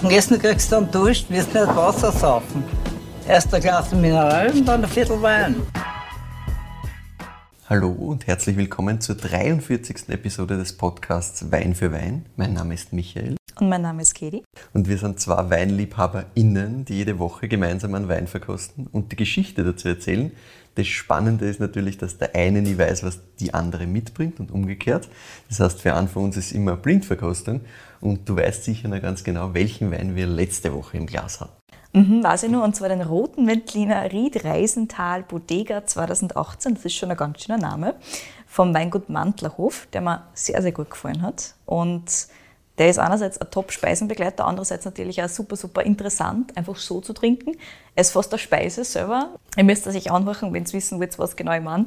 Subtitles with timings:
[0.00, 2.62] Am Essen kriegst du dann Dusch, wirst nicht Wasser saufen.
[3.26, 5.56] Erst ein Glas Mineral und dann ein Viertel Wein.
[7.68, 10.08] Hallo und herzlich willkommen zur 43.
[10.08, 12.26] Episode des Podcasts Wein für Wein.
[12.36, 13.34] Mein Name ist Michael.
[13.58, 14.44] Und mein Name ist Katie.
[14.72, 19.64] Und wir sind zwei WeinliebhaberInnen, die jede Woche gemeinsam einen Wein verkosten und die Geschichte
[19.64, 20.30] dazu erzählen.
[20.76, 25.08] Das Spannende ist natürlich, dass der eine nie weiß, was die andere mitbringt und umgekehrt.
[25.48, 27.62] Das heißt, für einen von uns ist immer Blindverkostung
[28.00, 31.52] und du weißt sicher noch ganz genau, welchen Wein wir letzte Woche im Glas hatten.
[31.92, 36.74] Mhm, weiß ich nur, und zwar den roten Veltliner Ried Reisenthal Bodega 2018.
[36.74, 37.94] Das ist schon ein ganz schöner Name.
[38.46, 41.54] Vom Weingut Mantlerhof, der mir sehr, sehr gut gefallen hat.
[41.64, 42.28] Und
[42.78, 47.56] der ist einerseits ein Top-Speisenbegleiter, andererseits natürlich auch super, super interessant, einfach so zu trinken.
[47.96, 49.34] Er ist fast eine Speise selber.
[49.56, 51.86] Ihr müsst das sich anhören, wenn ihr wissen wollt, was genau ich meine.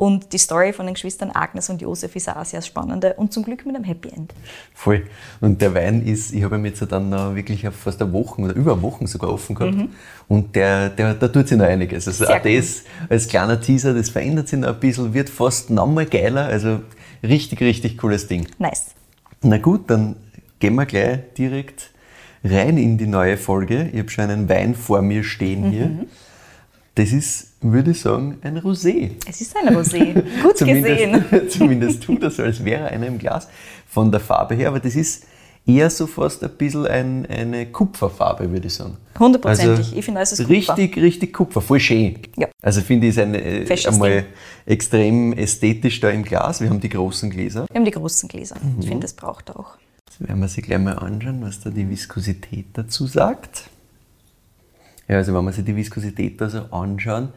[0.00, 3.42] Und die Story von den Geschwistern Agnes und Josef ist auch sehr spannend und zum
[3.42, 4.32] Glück mit einem Happy End.
[4.72, 5.04] Voll.
[5.42, 8.54] Und der Wein ist, ich habe ihn jetzt dann noch wirklich fast eine Woche oder
[8.54, 9.76] über eine Woche sogar offen gehabt.
[9.76, 9.90] Mhm.
[10.26, 12.08] Und der, der, da tut sich noch einiges.
[12.08, 12.56] Also sehr auch cool.
[12.56, 16.46] das als kleiner Teaser, das verändert sich noch ein bisschen, wird fast nochmal geiler.
[16.46, 16.80] Also
[17.22, 18.46] richtig, richtig cooles Ding.
[18.58, 18.94] Nice.
[19.42, 20.16] Na gut, dann
[20.60, 21.90] gehen wir gleich direkt
[22.42, 23.90] rein in die neue Folge.
[23.92, 25.90] Ich habe schon einen Wein vor mir stehen hier.
[27.00, 29.12] Das ist, würde ich sagen, ein Rosé.
[29.26, 30.22] Es ist ein Rosé.
[30.42, 31.24] Gut gesehen.
[31.48, 33.48] zumindest tut das, als wäre einer im Glas
[33.88, 34.68] von der Farbe her.
[34.68, 35.24] Aber das ist
[35.66, 38.98] eher so fast ein bisschen ein, eine Kupferfarbe, würde ich sagen.
[39.18, 39.78] Hundertprozentig.
[39.78, 40.76] Also ich finde, es ist Kupfer.
[40.76, 41.62] Richtig, richtig Kupfer.
[41.62, 42.18] Voll schön.
[42.36, 42.48] Ja.
[42.60, 44.26] Also finde ich es eine, äh, einmal
[44.66, 46.60] extrem ästhetisch da im Glas.
[46.60, 47.64] Wir haben die großen Gläser.
[47.70, 48.56] Wir haben die großen Gläser.
[48.56, 48.76] Mhm.
[48.80, 49.78] Ich finde, das braucht er auch.
[50.06, 53.70] Jetzt werden wir sich gleich mal anschauen, was da die Viskosität dazu sagt.
[55.10, 57.30] Ja, also wenn wir sich die Viskosität da so anschauen,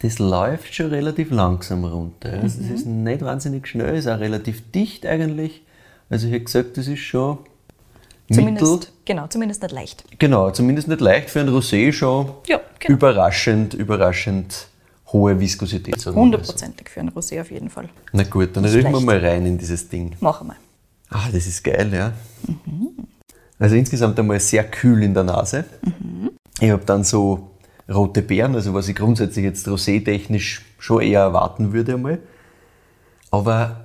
[0.00, 2.34] das läuft schon relativ langsam runter.
[2.34, 2.64] Also mhm.
[2.66, 5.62] Es ist nicht wahnsinnig schnell, es ist auch relativ dicht eigentlich.
[6.10, 7.38] Also ich hätte gesagt, das ist schon
[8.30, 8.88] zumindest, mittel.
[9.06, 10.04] Genau, zumindest nicht leicht.
[10.18, 12.98] Genau, zumindest nicht leicht für ein Rosé schon ja, genau.
[12.98, 14.68] überraschend, überraschend
[15.10, 16.04] hohe Viskosität.
[16.04, 17.88] Hundertprozentig für ein Rosé auf jeden Fall.
[18.12, 20.14] Na gut, dann rühren wir mal rein in dieses Ding.
[20.20, 20.56] Machen wir.
[21.08, 22.12] Ah, das ist geil, ja.
[22.46, 22.90] Mhm.
[23.58, 25.64] Also insgesamt einmal sehr kühl in der Nase.
[25.82, 26.32] Mhm.
[26.60, 27.50] Ich habe dann so
[27.88, 32.18] rote Beeren, also was ich grundsätzlich jetzt rosé-technisch schon eher erwarten würde einmal.
[33.30, 33.84] Aber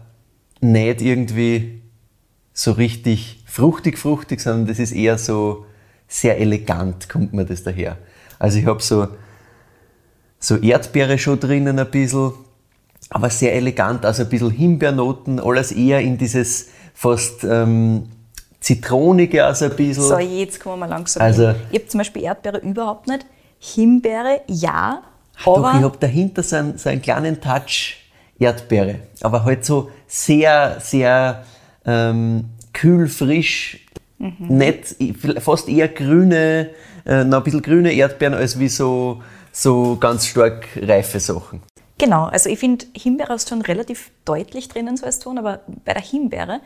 [0.59, 1.81] nicht irgendwie
[2.53, 5.65] so richtig fruchtig, fruchtig, sondern das ist eher so
[6.07, 7.97] sehr elegant, kommt mir das daher.
[8.39, 9.07] Also ich habe so,
[10.39, 12.33] so Erdbeere schon drinnen ein bisschen,
[13.09, 18.09] aber sehr elegant, also ein bisschen Himbeernoten, alles eher in dieses fast ähm,
[18.63, 20.03] zitronige, also ein bisschen.
[20.03, 21.55] So, jetzt kommen wir langsam also, hin.
[21.71, 23.25] Ich habe zum Beispiel Erdbeere überhaupt nicht.
[23.59, 25.03] Himbeere, ja,
[25.45, 25.61] aber...
[25.61, 27.97] Doch, ich habe dahinter so einen, so einen kleinen Touch
[28.39, 31.43] Erdbeere, aber halt so sehr, sehr
[31.85, 33.85] ähm, kühl, frisch,
[34.17, 34.35] mhm.
[34.47, 34.95] nicht,
[35.39, 36.69] fast eher grüne,
[37.05, 41.61] äh, noch ein bisschen grüne Erdbeeren als wie so, so ganz stark reife Sachen.
[41.97, 45.93] Genau, also ich finde, Himbeere ist schon relativ deutlich drinnen so als Ton, aber bei
[45.93, 46.59] der Himbeere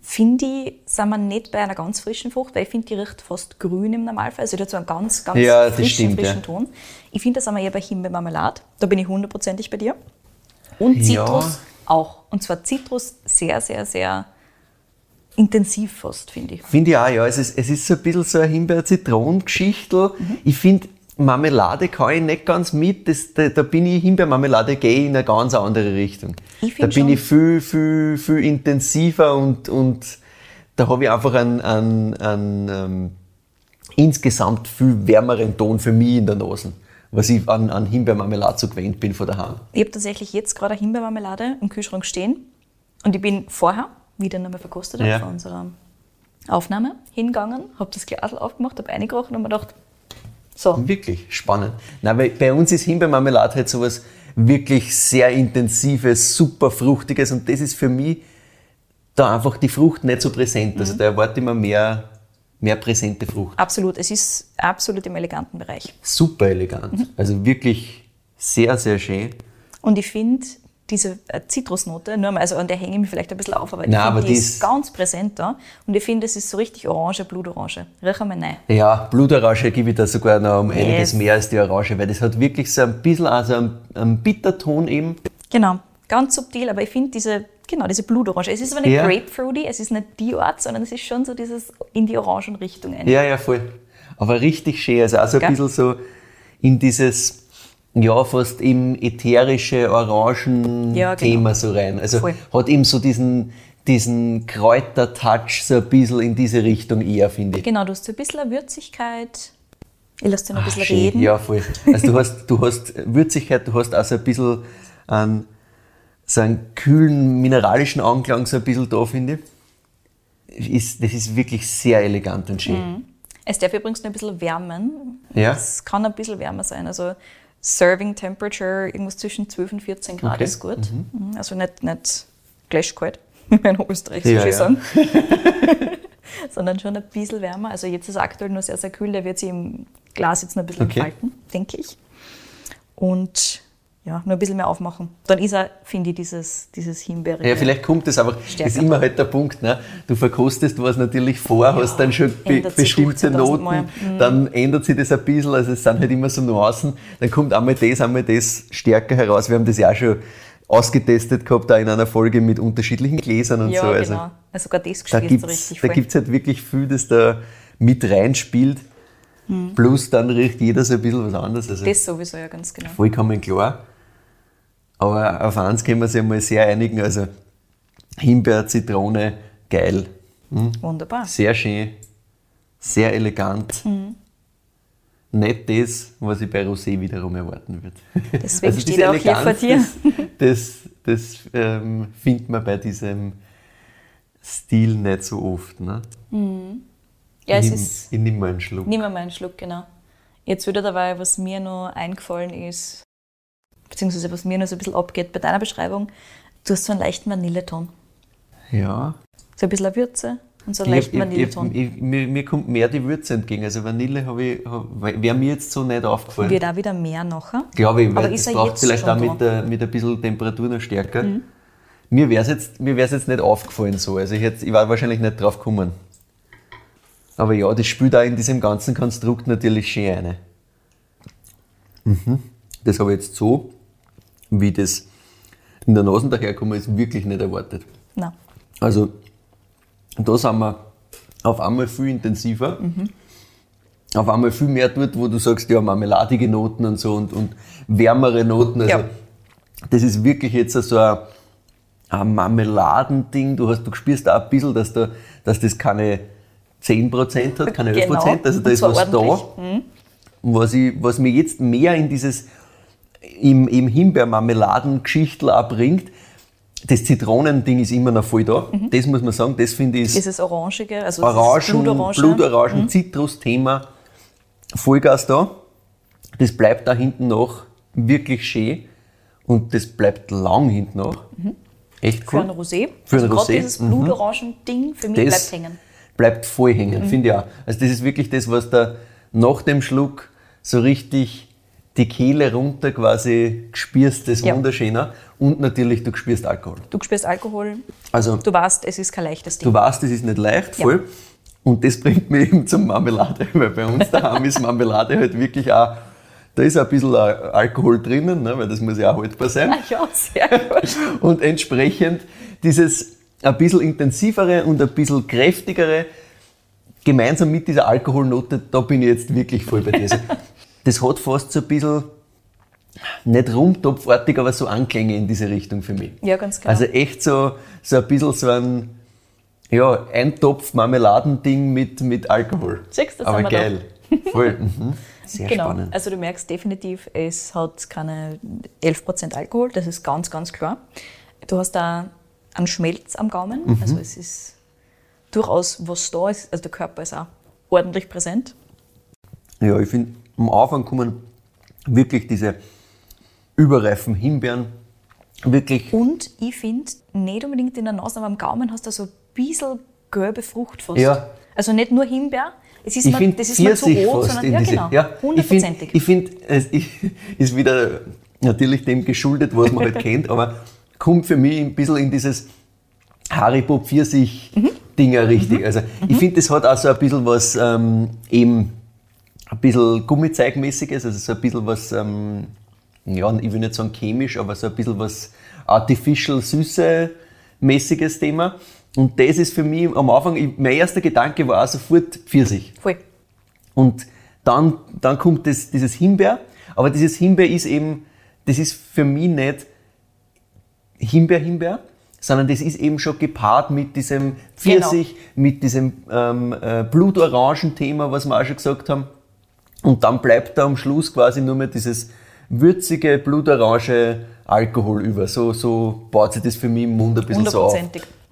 [0.00, 3.22] finde ich, sind wir nicht bei einer ganz frischen Frucht, weil ich finde, die riecht
[3.22, 4.42] fast grün im Normalfall.
[4.42, 6.42] Also die hat so einen ganz, ganz ja, frischen, stimmt, frischen ja.
[6.42, 6.68] Ton.
[7.10, 8.60] Ich finde, das sind wir eher bei Himbeermarmelade.
[8.78, 9.96] Da bin ich hundertprozentig bei dir.
[10.78, 11.58] Und Zitrus ja.
[11.86, 12.24] auch.
[12.30, 14.26] Und zwar Zitrus sehr, sehr, sehr
[15.36, 16.62] intensiv fast, finde ich.
[16.62, 17.26] Finde ich auch, ja.
[17.26, 20.12] Es ist, es ist so ein bisschen so eine Himbeer-Zitronen-Geschichte.
[20.18, 20.38] Mhm.
[20.44, 23.08] Ich finde, Marmelade kann ich nicht ganz mit.
[23.08, 26.36] Das, da, da bin ich Himbeermarmelade, gehe ich in eine ganz andere Richtung.
[26.78, 30.18] da bin ich viel, viel, viel intensiver und, und
[30.76, 33.10] da habe ich einfach einen, einen, einen ähm,
[33.96, 36.72] insgesamt viel wärmeren Ton für mich in der Nase,
[37.10, 39.54] was ich an, an Himbeermarmelade so gewöhnt bin von daheim.
[39.72, 42.52] Ich habe tatsächlich jetzt gerade eine Himbeermarmelade im Kühlschrank stehen
[43.04, 43.88] und ich bin vorher,
[44.18, 45.16] wieder nochmal verkostet ja.
[45.16, 45.66] auf unserer
[46.48, 49.74] Aufnahme, hingegangen, habe das Glas aufgemacht, habe eingerochen und mir gedacht,
[50.56, 50.88] so.
[50.88, 51.74] Wirklich spannend.
[52.02, 54.02] Na, weil bei uns ist Himbeermarmelade halt sowas
[54.34, 58.22] wirklich sehr intensives, super fruchtiges und das ist für mich
[59.14, 60.78] da einfach die Frucht nicht so präsent.
[60.78, 60.98] Also mhm.
[60.98, 62.10] da erwarte ich mir mehr,
[62.60, 63.58] mehr präsente Frucht.
[63.58, 65.94] Absolut, es ist absolut im eleganten Bereich.
[66.02, 66.92] Super elegant.
[66.92, 67.08] Mhm.
[67.16, 68.04] Also wirklich
[68.36, 69.30] sehr, sehr schön.
[69.80, 70.46] Und ich finde,
[70.90, 73.72] diese äh, Zitrusnote, nur mal, also an der hänge ich mich vielleicht ein bisschen auf,
[73.72, 75.58] aber, Nein, aber die, ist ganz präsent da.
[75.86, 77.86] Und ich finde, es ist so richtig orange, Blutorange.
[78.02, 78.56] Riech einmal rein.
[78.68, 80.78] Ja, Blutorange gebe ich da sogar noch um yes.
[80.78, 84.18] einiges mehr als die Orange, weil das hat wirklich so ein bisschen also einen, einen
[84.18, 85.16] Bitterton eben.
[85.50, 88.52] Genau, ganz subtil, aber ich finde diese, genau, diese Blutorange.
[88.52, 89.06] Es ist aber nicht ja.
[89.06, 92.94] grapefruity, es ist nicht die Art, sondern es ist schon so dieses in die Orangenrichtung.
[93.06, 93.60] Ja, ja, voll.
[94.18, 95.94] Aber richtig schön, also auch so ein bisschen so
[96.60, 97.45] in dieses
[97.98, 101.54] ja, fast im ätherische Orangen-Thema ja, genau.
[101.54, 101.98] so rein.
[101.98, 102.34] Also Voll.
[102.52, 103.52] hat eben so diesen,
[103.86, 107.64] diesen Kräutertouch so ein bisschen in diese Richtung eher, finde ich.
[107.64, 109.52] Genau, du hast so ein bisschen eine Würzigkeit.
[110.20, 110.96] Ich lasse dir noch ein bisschen schön.
[110.96, 111.22] reden.
[111.22, 111.62] Ja, voll.
[111.90, 114.58] Also du hast, du hast Würzigkeit, du hast auch so ein bisschen
[115.06, 115.46] einen,
[116.26, 119.38] so einen kühlen, mineralischen Anklang so ein bisschen da, finde
[120.48, 120.70] ich.
[120.70, 123.04] Ist, das ist wirklich sehr elegant und schön.
[123.46, 125.20] Es darf übrigens noch ein bisschen wärmen.
[125.32, 125.52] Ja.
[125.52, 126.86] Es kann ein bisschen wärmer sein.
[126.86, 127.14] Also
[127.60, 130.44] Serving Temperature irgendwas zwischen 12 und 14 Grad Okay.
[130.44, 130.78] ist gut.
[130.78, 131.36] Mhm.
[131.36, 132.26] Also nicht, nicht
[132.68, 133.18] glashkalt,
[133.48, 134.56] wie wir in Österreich so Ja, schön ja.
[134.56, 134.80] sagen.
[136.50, 137.70] Sondern schon ein bisschen wärmer.
[137.70, 139.10] Also jetzt ist es aktuell nur sehr, sehr kühl.
[139.12, 141.00] Der wird sich im Glas jetzt noch ein bisschen Okay.
[141.00, 141.96] entfalten, denke ich.
[142.94, 143.62] Und
[144.06, 145.08] ja, nur ein bisschen mehr aufmachen.
[145.26, 147.48] Dann ist er, finde ich, dieses, dieses Himbeerige.
[147.48, 148.70] Ja, vielleicht kommt das einfach, das Stärker.
[148.70, 149.80] ist immer halt der Punkt, ne?
[150.06, 153.64] du verkostest was natürlich vor, hast dann schon be bestimmte 15.000 Noten.
[153.64, 154.18] Mhm.
[154.18, 157.52] dann ändert sich das ein bisschen, also es sind halt immer so Nuancen, dann kommt
[157.52, 159.48] einmal das, einmal das stärker heraus.
[159.48, 160.18] Wir haben das ja auch schon
[160.68, 163.88] ausgetestet gehabt, auch in einer Folge mit unterschiedlichen Gläsern und ja, so.
[163.88, 164.30] Also genau.
[164.52, 165.94] Also sogar das da gibt es richtig da voll.
[165.94, 167.40] gibt's halt wirklich viel, das da
[167.80, 168.78] mit reinspielt.
[169.76, 171.70] Plus dann riecht jeder so ein bisschen was anderes.
[171.70, 171.84] Also.
[171.84, 172.90] Das sowieso, ja, ganz genau.
[172.90, 173.84] vollkommen klar.
[174.98, 177.00] Aber auf eins können wir sich einmal sehr einigen.
[177.00, 177.28] Also
[178.18, 179.34] Himbeer, Zitrone,
[179.68, 180.06] geil.
[180.50, 181.26] Wunderbar.
[181.26, 181.90] Sehr schön,
[182.78, 183.84] sehr elegant.
[183.84, 184.14] Mhm.
[185.32, 187.96] Nicht das, was ich bei Rosé wiederum erwarten würde.
[188.32, 189.84] Deswegen Also steht er auch hier vor dir.
[190.38, 193.32] Das, das, das ähm, findet man bei diesem
[194.42, 195.80] Stil nicht so oft.
[195.80, 196.00] Ne?
[197.46, 198.12] Ja, es ich, ist.
[198.12, 198.86] ich nehme mal einen Schluck.
[198.86, 199.84] Nimm mal einen Schluck, genau.
[200.44, 203.02] Jetzt wieder dabei, was mir noch eingefallen ist,
[203.88, 206.08] beziehungsweise was mir noch so ein bisschen abgeht bei deiner Beschreibung.
[206.64, 207.88] Du hast so einen leichten Vanilleton.
[208.72, 209.14] Ja.
[209.56, 211.74] So ein bisschen eine Würze und so einen Ich, leichten ich, ich, Vanilleton.
[211.74, 213.64] ich, mir, mir kommt mehr die Würze entgegen.
[213.64, 216.50] Also Vanille habe ich, hab, wäre mir jetzt so nicht aufgefallen.
[216.50, 217.64] Wird auch wieder mehr nachher.
[217.74, 219.32] Glaube ich, Aber weil ist es braucht jetzt vielleicht schon auch mit, da?
[219.34, 219.38] Mhm.
[219.38, 221.24] der, mit ein bisschen Temperatur noch stärker.
[222.08, 224.16] Mir wäre es jetzt, mir jetzt nicht aufgefallen so.
[224.16, 225.92] Also ich, hätte, ich war wahrscheinlich nicht drauf gekommen.
[227.36, 230.36] Aber ja, das spielt auch in diesem ganzen Konstrukt natürlich schön eine.
[232.04, 232.38] Mhm.
[232.84, 233.70] Das habe ich jetzt so,
[234.50, 235.06] wie das
[235.86, 237.82] in der Nase daherkommen ist, wirklich nicht erwartet.
[238.14, 238.32] Nein.
[238.80, 239.10] Also
[240.18, 240.76] da sind wir
[241.42, 242.78] auf einmal viel intensiver.
[244.14, 247.50] Auf einmal viel mehr dort, wo du sagst, ja, marmeladige Noten und so und, und
[247.86, 248.80] wärmere Noten.
[248.80, 249.04] Also Ja.
[249.90, 251.18] das ist wirklich jetzt so ein,
[252.08, 253.56] ein Marmeladending.
[253.56, 255.10] Du, hast, du spürst auch ein bisschen, dass, da,
[255.44, 256.20] dass das keine
[256.82, 258.06] 10% hat, keine 11%.
[258.06, 258.38] Genau.
[258.44, 259.40] Also da ist was ordentlich.
[259.56, 259.80] da.
[260.42, 262.46] Was, ich, was mir jetzt mehr in dieses
[263.40, 266.10] im, im Himbeermarmeladen-Geschichtel auch bringt,
[266.86, 268.68] das Zitronending ist immer noch voll da.
[268.90, 272.14] Das muss man sagen, das finde ich ist Dieses Orangige, also Orangen, Blutorange.
[272.14, 273.88] Blutorangen, Zitrus-Thema,
[274.74, 275.50] Vollgas da.
[276.38, 277.64] Das bleibt da hinten noch
[277.94, 278.84] wirklich schön
[279.46, 281.24] und das bleibt lang hinten noch.
[282.00, 282.56] Echt Für ein cool.
[282.56, 282.88] Rosé.
[283.04, 283.88] Für ein also gerade Rosé, dieses mhm.
[283.88, 285.78] Blutorangen-Ding für mich Das bleibt hängen.
[286.16, 287.44] Bleibt voll hängen, finde ich auch.
[287.64, 288.96] Also das ist wirklich das, was da
[289.32, 290.30] nach dem Schluck
[290.62, 291.48] so richtig
[291.96, 294.54] die Kehle runter quasi spürst, das Ja.
[294.54, 295.12] Wunderschöner.
[295.38, 296.76] Und natürlich, du spürst Alkohol.
[296.90, 297.76] Du spürst Alkohol,
[298.12, 299.68] Also du weißt, es ist kein leichtes Ding.
[299.70, 300.84] Du weißt, das ist nicht leicht, Ja.
[300.84, 301.04] voll.
[301.62, 305.72] Und das bringt mich eben zum Marmelade, weil bei uns daheim ist Marmelade halt wirklich
[305.72, 305.96] auch,
[306.54, 309.70] da ist ein bisschen Alkohol drinnen, ne, weil das muss ja auch haltbar sein.
[309.72, 310.96] Ah ja, sehr gut.
[311.20, 312.22] Und entsprechend
[312.62, 316.06] dieses ein bisschen intensivere und ein bisschen kräftigere,
[317.04, 320.08] gemeinsam mit dieser Alkoholnote, da bin ich jetzt wirklich voll bei dir.
[320.86, 322.04] Das hat fast so ein bisschen,
[323.24, 326.12] nicht rumtopfartig, aber so Anklänge in diese Richtung für mich.
[326.22, 326.70] Ja, ganz genau.
[326.70, 328.90] Also echt so, so ein bisschen so ein
[329.68, 332.84] ja, Eintopf Marmeladending mit, mit Alkohol.
[332.90, 333.84] Siehst du, das Aber geil.
[334.30, 334.52] Voll.
[334.58, 334.92] Mhm.
[335.26, 335.64] Sehr genau.
[335.64, 335.92] spannend.
[335.92, 338.38] Also du merkst definitiv, es hat keine
[338.80, 340.76] 11% Alkohol, das ist ganz, ganz klar.
[341.48, 342.10] Du hast da
[342.54, 343.78] einen Schmelz am Gaumen, Mhm.
[343.82, 344.54] also es ist
[345.32, 347.26] durchaus was da ist, also der Körper ist auch
[347.70, 348.54] ordentlich präsent.
[349.60, 351.22] Ja, ich finde, am Anfang kommen
[351.86, 352.56] wirklich diese
[353.56, 354.66] überreifen Himbeeren
[355.44, 355.92] wirklich.
[355.92, 359.08] Und ich finde, nicht unbedingt in der Nase, aber am Gaumen hast du so ein
[359.34, 359.78] bisschen
[360.10, 360.98] gelbe Frucht fast.
[360.98, 361.28] Ja.
[361.54, 362.52] Also nicht nur Himbeer,
[362.84, 364.70] es ist Ich finde das ist mir zu rot, fast sondern ja, diese.
[364.70, 365.94] genau, ja, ich finde, hundertprozentig.
[365.94, 366.66] ich find, es
[367.38, 368.00] ist wieder
[368.40, 370.60] natürlich dem geschuldet, was man halt kennt, aber
[370.98, 372.46] kommt für mich ein bisschen in dieses
[373.30, 374.52] Haribo Pfirsich
[374.98, 375.64] Dinger richtig.
[375.64, 378.72] Also ich finde, das hat auch so ein bisschen was ähm, eben
[379.56, 382.46] ein bisschen Gummizeigmäßiges, also so ein bisschen was, ähm,
[383.06, 385.32] ja, ich will nicht sagen chemisch, aber so ein bisschen was
[385.66, 387.10] artificial süße
[387.60, 388.56] mäßiges Thema.
[388.96, 392.72] Und das ist für mich am Anfang, ich- mein erster Gedanke war auch sofort Pfirsich.
[392.80, 392.96] Voll.
[393.74, 394.06] Und
[394.44, 396.40] dann, dann kommt das, dieses Himbeer,
[396.74, 398.04] aber dieses Himbeer ist eben,
[398.44, 399.66] das ist für mich nicht
[400.98, 401.80] Himbeer-Himbeer,
[402.20, 408.26] sondern das ist eben schon gepaart mit diesem Pfirsich, mit diesem ähm, äh, Blutorangen-Thema, was
[408.26, 409.04] wir auch schon gesagt haben.
[409.86, 412.10] Und dann bleibt da am Schluss quasi nur mehr dieses
[412.48, 415.28] würzige, blutorange Alkohol über.
[415.28, 417.76] So, so baut sich das für mich im Mund ein bisschen so auf.